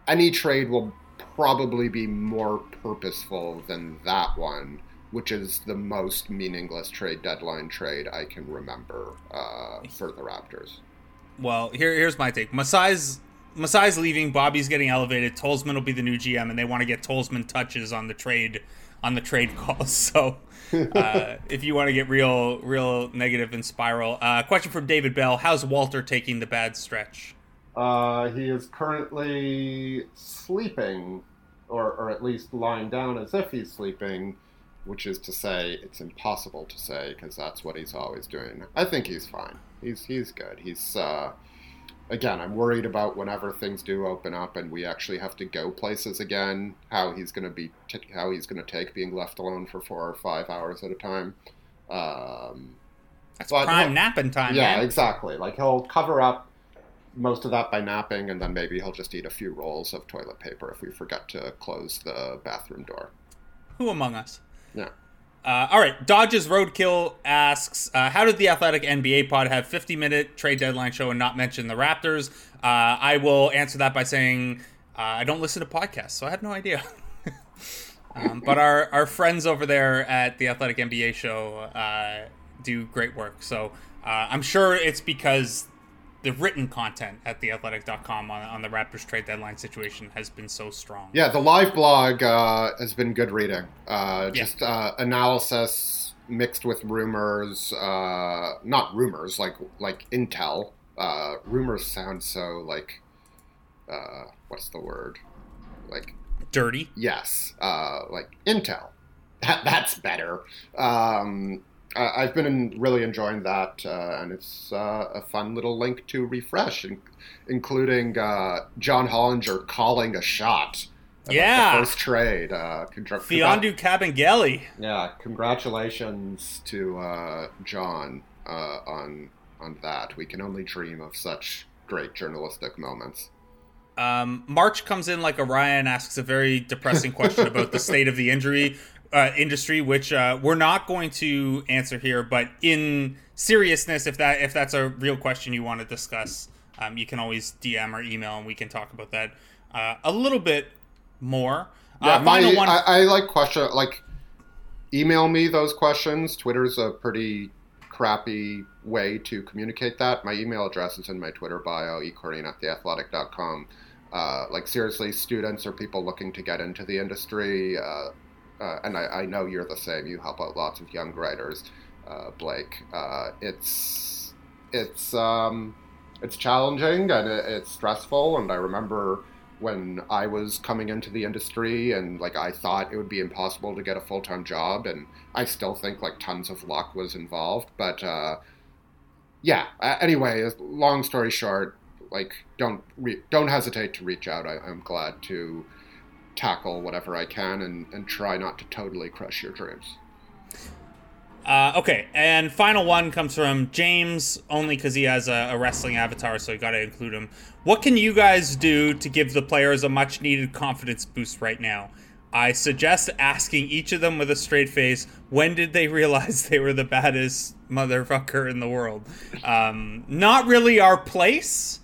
[0.09, 0.93] any trade will
[1.37, 4.81] probably be more purposeful than that one,
[5.13, 10.79] which is the most meaningless trade deadline trade I can remember uh, for the Raptors.
[11.39, 12.53] Well, here here's my take.
[12.53, 13.21] Masai's
[13.57, 14.33] Masai's leaving.
[14.33, 15.37] Bobby's getting elevated.
[15.37, 18.15] Tolzman will be the new GM, and they want to get Tolzman touches on the
[18.15, 18.63] trade
[19.03, 19.93] on the trade calls.
[19.93, 20.39] So,
[20.73, 25.15] uh, if you want to get real real negative and spiral, uh, question from David
[25.15, 27.35] Bell: How's Walter taking the bad stretch?
[27.75, 31.23] Uh, he is currently sleeping,
[31.69, 34.37] or, or at least lying down as if he's sleeping,
[34.85, 38.65] which is to say, it's impossible to say because that's what he's always doing.
[38.77, 39.57] I think he's fine.
[39.81, 40.59] He's he's good.
[40.59, 41.33] He's uh,
[42.11, 45.71] again, I'm worried about whenever things do open up and we actually have to go
[45.71, 46.75] places again.
[46.91, 49.81] How he's going to be, t- how he's going to take being left alone for
[49.81, 51.35] four or five hours at a time.
[51.91, 52.77] Um,
[53.39, 54.55] That's But, prime look, napping time.
[54.55, 54.85] yeah, man.
[54.85, 55.37] exactly.
[55.37, 56.49] Like he'll cover up
[57.15, 60.07] most of that by napping, and then maybe he'll just eat a few rolls of
[60.07, 63.11] toilet paper if we forget to close the bathroom door.
[63.79, 64.41] Who among us?
[64.75, 64.89] Yeah.
[65.45, 66.07] Uh, all right.
[66.07, 70.93] Dodges Roadkill asks, uh, "How did the Athletic NBA pod have 50 minute trade deadline
[70.93, 72.31] show and not mention the Raptors?"
[72.63, 74.61] Uh, I will answer that by saying
[74.97, 76.85] uh, I don't listen to podcasts, so I have no idea.
[78.15, 82.29] um, but our our friends over there at the Athletic NBA show uh,
[82.63, 83.43] do great work.
[83.43, 83.73] So
[84.05, 85.67] uh, I'm sure it's because
[86.23, 90.71] the written content at theathletic.com on, on the Raptors trade deadline situation has been so
[90.71, 91.09] strong.
[91.13, 93.65] Yeah, the live blog uh, has been good reading.
[93.87, 100.73] Uh, just uh, analysis mixed with rumors, uh, not rumors like like intel.
[100.97, 103.01] Uh, rumors sound so like
[103.91, 105.19] uh, what's the word?
[105.89, 106.15] Like
[106.53, 106.91] Dirty.
[106.97, 108.89] yes, uh, like intel.
[109.43, 110.43] That, that's better.
[110.79, 111.65] Um,
[111.97, 116.27] I- I've been really enjoying that, uh, and it's uh, a fun little link to
[116.27, 117.01] refresh, in-
[117.49, 120.87] including uh, John Hollinger calling a shot.
[121.31, 121.75] Yeah.
[121.79, 122.53] the first trade.
[122.53, 124.63] Uh, congra- Mfiondu Kabengele.
[124.79, 129.31] yeah, congratulations to uh, John uh, on
[129.61, 130.17] on that.
[130.17, 133.31] We can only dream of such great journalistic moments.
[133.97, 138.17] Um, March comes in like Orion asks a very depressing question about the state of
[138.17, 138.77] the injury
[139.13, 142.23] uh, industry, which uh, we're not going to answer here.
[142.23, 146.49] But in seriousness, if that if that's a real question you want to discuss,
[146.79, 149.35] um, you can always DM or email, and we can talk about that
[149.75, 150.69] uh, a little bit
[151.21, 151.69] more.
[152.01, 152.69] Yeah, uh, final my, one.
[152.69, 154.03] I, I like question like
[154.93, 156.37] email me those questions.
[156.37, 157.51] Twitter's a pretty
[157.89, 160.25] crappy way to communicate that.
[160.25, 163.69] My email address is in my Twitter bio, ekoreen at theathletic.com.
[164.13, 168.09] Uh, like seriously, students or people looking to get into the industry, uh,
[168.61, 170.07] uh, and I, I know you're the same.
[170.07, 171.65] You help out lots of young writers,
[172.07, 172.83] uh, Blake.
[172.93, 174.35] Uh, it's
[174.73, 175.75] it's um,
[176.23, 178.39] it's challenging and it, it's stressful.
[178.39, 179.21] And I remember
[179.61, 183.75] when I was coming into the industry and like I thought it would be impossible
[183.77, 187.15] to get a full time job, and I still think like tons of luck was
[187.15, 187.69] involved.
[187.77, 188.37] But uh,
[189.43, 191.77] yeah, anyway, long story short,
[192.11, 194.47] like don't re- don't hesitate to reach out.
[194.47, 195.65] I, I'm glad to
[196.43, 199.97] tackle whatever I can and, and try not to totally crush your dreams.
[201.47, 205.97] Uh, okay, and final one comes from James, only because he has a, a wrestling
[205.97, 207.31] avatar, so you got to include him.
[207.63, 211.61] What can you guys do to give the players a much needed confidence boost right
[211.61, 211.91] now?
[212.33, 216.59] I suggest asking each of them with a straight face when did they realize they
[216.59, 219.03] were the baddest motherfucker in the world?
[219.45, 221.81] Um, not really our place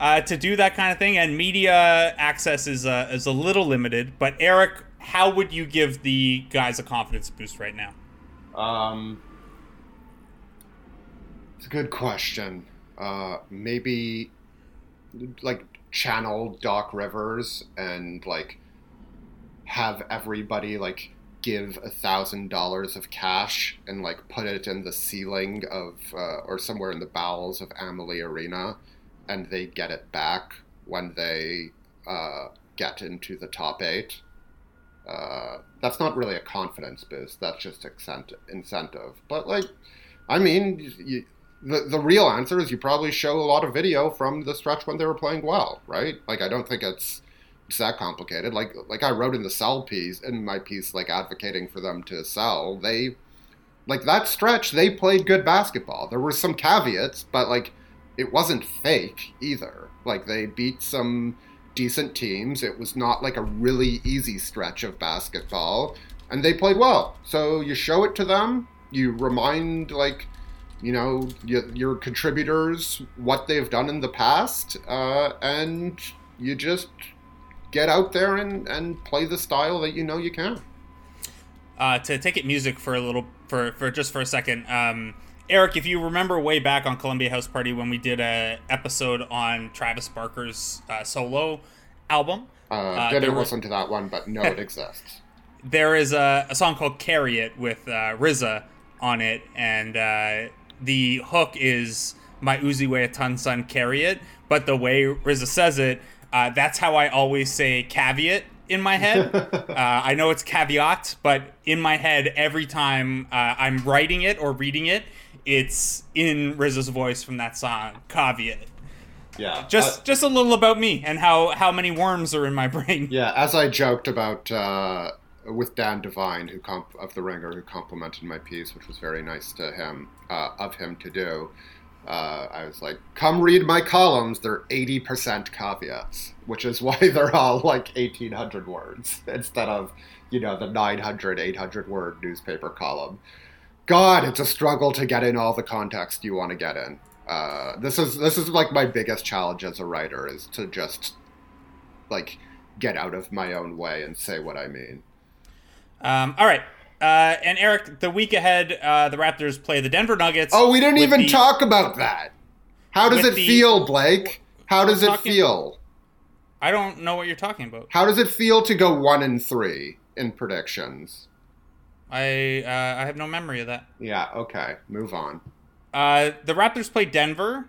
[0.00, 3.66] uh, to do that kind of thing, and media access is, uh, is a little
[3.66, 4.18] limited.
[4.18, 7.94] But, Eric, how would you give the guys a confidence boost right now?
[8.54, 9.22] Um,
[11.56, 12.66] it's a good question.
[12.96, 14.30] Uh, maybe
[15.42, 18.58] like channel Doc Rivers and like
[19.64, 21.10] have everybody like
[21.42, 26.38] give a thousand dollars of cash and like put it in the ceiling of uh,
[26.46, 28.76] or somewhere in the bowels of Amalie Arena,
[29.28, 30.54] and they get it back
[30.86, 31.70] when they
[32.06, 34.20] uh, get into the top eight.
[35.08, 37.40] Uh, that's not really a confidence boost.
[37.40, 37.86] That's just
[38.48, 39.14] incentive.
[39.28, 39.66] But like,
[40.28, 41.24] I mean, you,
[41.62, 44.86] the the real answer is you probably show a lot of video from the stretch
[44.86, 46.16] when they were playing well, right?
[46.26, 47.22] Like, I don't think it's
[47.68, 48.54] it's that complicated.
[48.54, 52.02] Like like I wrote in the sell piece in my piece, like advocating for them
[52.04, 52.76] to sell.
[52.78, 53.16] They
[53.86, 54.70] like that stretch.
[54.70, 56.08] They played good basketball.
[56.08, 57.72] There were some caveats, but like
[58.16, 59.88] it wasn't fake either.
[60.04, 61.36] Like they beat some
[61.74, 62.62] decent teams.
[62.62, 65.96] It was not like a really easy stretch of basketball,
[66.30, 67.16] and they played well.
[67.24, 68.68] So you show it to them.
[68.90, 70.26] You remind like
[70.80, 75.98] you know y- your contributors what they've done in the past, uh, and
[76.38, 76.88] you just
[77.70, 80.60] get out there and, and play the style that you know you can.
[81.78, 84.66] uh, to take it music for a little for for just for a second.
[84.68, 85.14] Um,
[85.48, 89.22] Eric, if you remember way back on Columbia House Party when we did a episode
[89.30, 91.60] on Travis Barker's uh, solo
[92.08, 95.20] album, Uh, Uh, didn't listen to that one, but know it exists.
[95.62, 98.64] there is a, a song called "Carry It" with uh, RZA
[99.00, 100.48] on it, and uh,
[100.80, 105.46] the hook is "My Uzi weigh a ton, son, carry it." But the way RZA
[105.46, 106.00] says it,
[106.32, 109.34] uh, that's how I always say caveat in my head.
[109.34, 114.38] uh, I know it's caveat, but in my head, every time uh, I'm writing it
[114.38, 115.04] or reading it,
[115.46, 118.66] it's in RZA's voice from that song, caveat.
[119.38, 119.66] Yeah.
[119.68, 122.68] Just Uh, just a little about me and how how many worms are in my
[122.76, 123.08] brain.
[123.10, 125.10] yeah, as I joked about uh,
[125.46, 129.22] with Dan Devine, who comp- of the Ringer, who complimented my piece, which was very
[129.22, 131.50] nice to him uh, of him to do.
[132.06, 134.38] Uh, I was like, "Come read my columns.
[134.38, 139.90] They're eighty percent caveats, which is why they're all like eighteen hundred words instead of
[140.30, 143.18] you know the 900, 800 word newspaper column."
[143.86, 146.98] God, it's a struggle to get in all the context you want to get in.
[147.28, 151.14] Uh, this is this is like my biggest challenge as a writer is to just
[152.10, 152.38] like
[152.78, 155.02] get out of my own way and say what I mean.
[156.00, 156.62] Um, all right.
[157.00, 160.52] Uh, and Eric, the week ahead, uh, the Raptors play the Denver Nuggets.
[160.54, 162.32] Oh, we didn't even the- talk about that.
[162.90, 164.42] How does it the- feel, Blake?
[164.66, 165.78] How does it talking- feel?
[166.62, 167.88] I don't know what you're talking about.
[167.90, 171.28] How does it feel to go one and three in predictions?
[172.14, 173.86] I uh, I have no memory of that.
[173.98, 174.76] Yeah, okay.
[174.88, 175.40] Move on.
[175.92, 177.66] Uh, the Raptors play Denver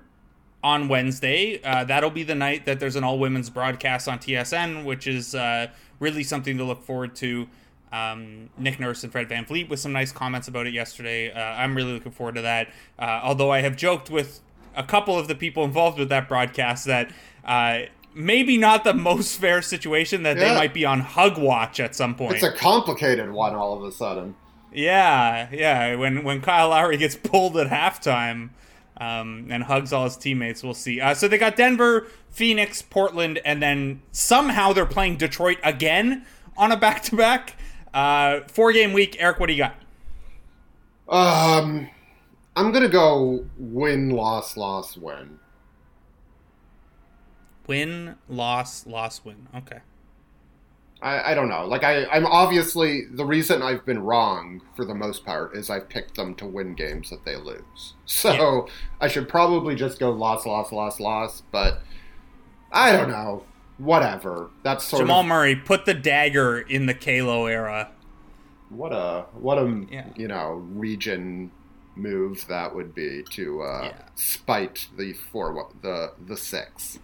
[0.63, 1.59] on Wednesday.
[1.63, 5.33] Uh, that'll be the night that there's an all women's broadcast on TSN, which is
[5.33, 5.67] uh,
[5.99, 7.47] really something to look forward to.
[7.91, 11.31] Um, Nick Nurse and Fred VanVleet with some nice comments about it yesterday.
[11.31, 12.67] Uh, I'm really looking forward to that.
[12.99, 14.41] Uh, although I have joked with
[14.75, 17.11] a couple of the people involved with that broadcast that
[17.45, 17.83] uh,
[18.15, 22.15] maybe not the most fair situation that they might be on hug watch at some
[22.15, 22.35] point.
[22.35, 24.35] It's a complicated one all of a sudden.
[24.73, 25.95] Yeah, yeah.
[25.95, 28.49] When when Kyle Lowry gets pulled at halftime
[28.97, 30.99] um, and hugs all his teammates, we'll see.
[30.99, 36.25] Uh, so they got Denver, Phoenix, Portland, and then somehow they're playing Detroit again
[36.57, 37.55] on a back to back.
[38.49, 39.15] Four game week.
[39.19, 39.75] Eric, what do you got?
[41.07, 41.89] Um,
[42.55, 45.39] I'm gonna go win, loss, loss, win.
[47.67, 49.47] Win, loss, loss, win.
[49.55, 49.79] Okay.
[51.01, 51.65] I, I don't know.
[51.65, 55.89] Like I, I'm obviously the reason I've been wrong for the most part is I've
[55.89, 57.93] picked them to win games that they lose.
[58.05, 58.67] So
[59.01, 61.41] I should probably just go loss, loss, loss, loss.
[61.51, 61.81] But
[62.71, 63.43] I don't know.
[63.77, 64.51] Whatever.
[64.63, 67.91] That's sort Jamal of Murray put the dagger in the Kalo era.
[68.69, 70.05] what a what a Yeah.
[70.15, 71.51] you know region
[71.95, 74.01] move that would be to uh, Yeah.
[74.15, 76.99] spite the four the the six.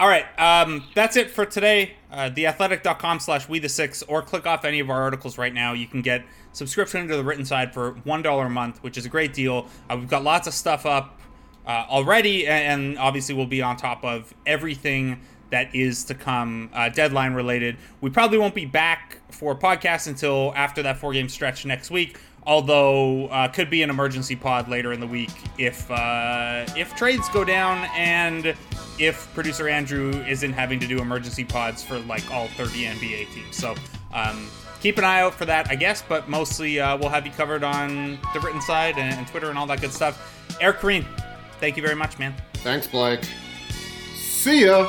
[0.00, 1.92] All right, um, that's it for today.
[2.10, 5.74] Uh, theathletic.com slash we the six, or click off any of our articles right now.
[5.74, 6.24] You can get
[6.54, 9.68] subscription to the written side for $1 a month, which is a great deal.
[9.90, 11.20] Uh, we've got lots of stuff up
[11.66, 15.20] uh, already, and, obviously we'll be on top of everything
[15.50, 17.76] that is to come uh, deadline related.
[18.00, 22.18] We probably won't be back for podcasts until after that four game stretch next week.
[22.46, 27.28] Although uh, could be an emergency pod later in the week if uh, if trades
[27.28, 28.56] go down and
[29.00, 33.56] if producer Andrew isn't having to do emergency pods for like all 30 NBA teams.
[33.56, 33.74] So
[34.12, 34.48] um,
[34.80, 36.02] keep an eye out for that, I guess.
[36.06, 39.58] But mostly uh, we'll have you covered on the written side and, and Twitter and
[39.58, 40.56] all that good stuff.
[40.60, 41.06] Eric Koreen,
[41.58, 42.34] thank you very much, man.
[42.54, 43.24] Thanks, Blake.
[44.14, 44.88] See ya.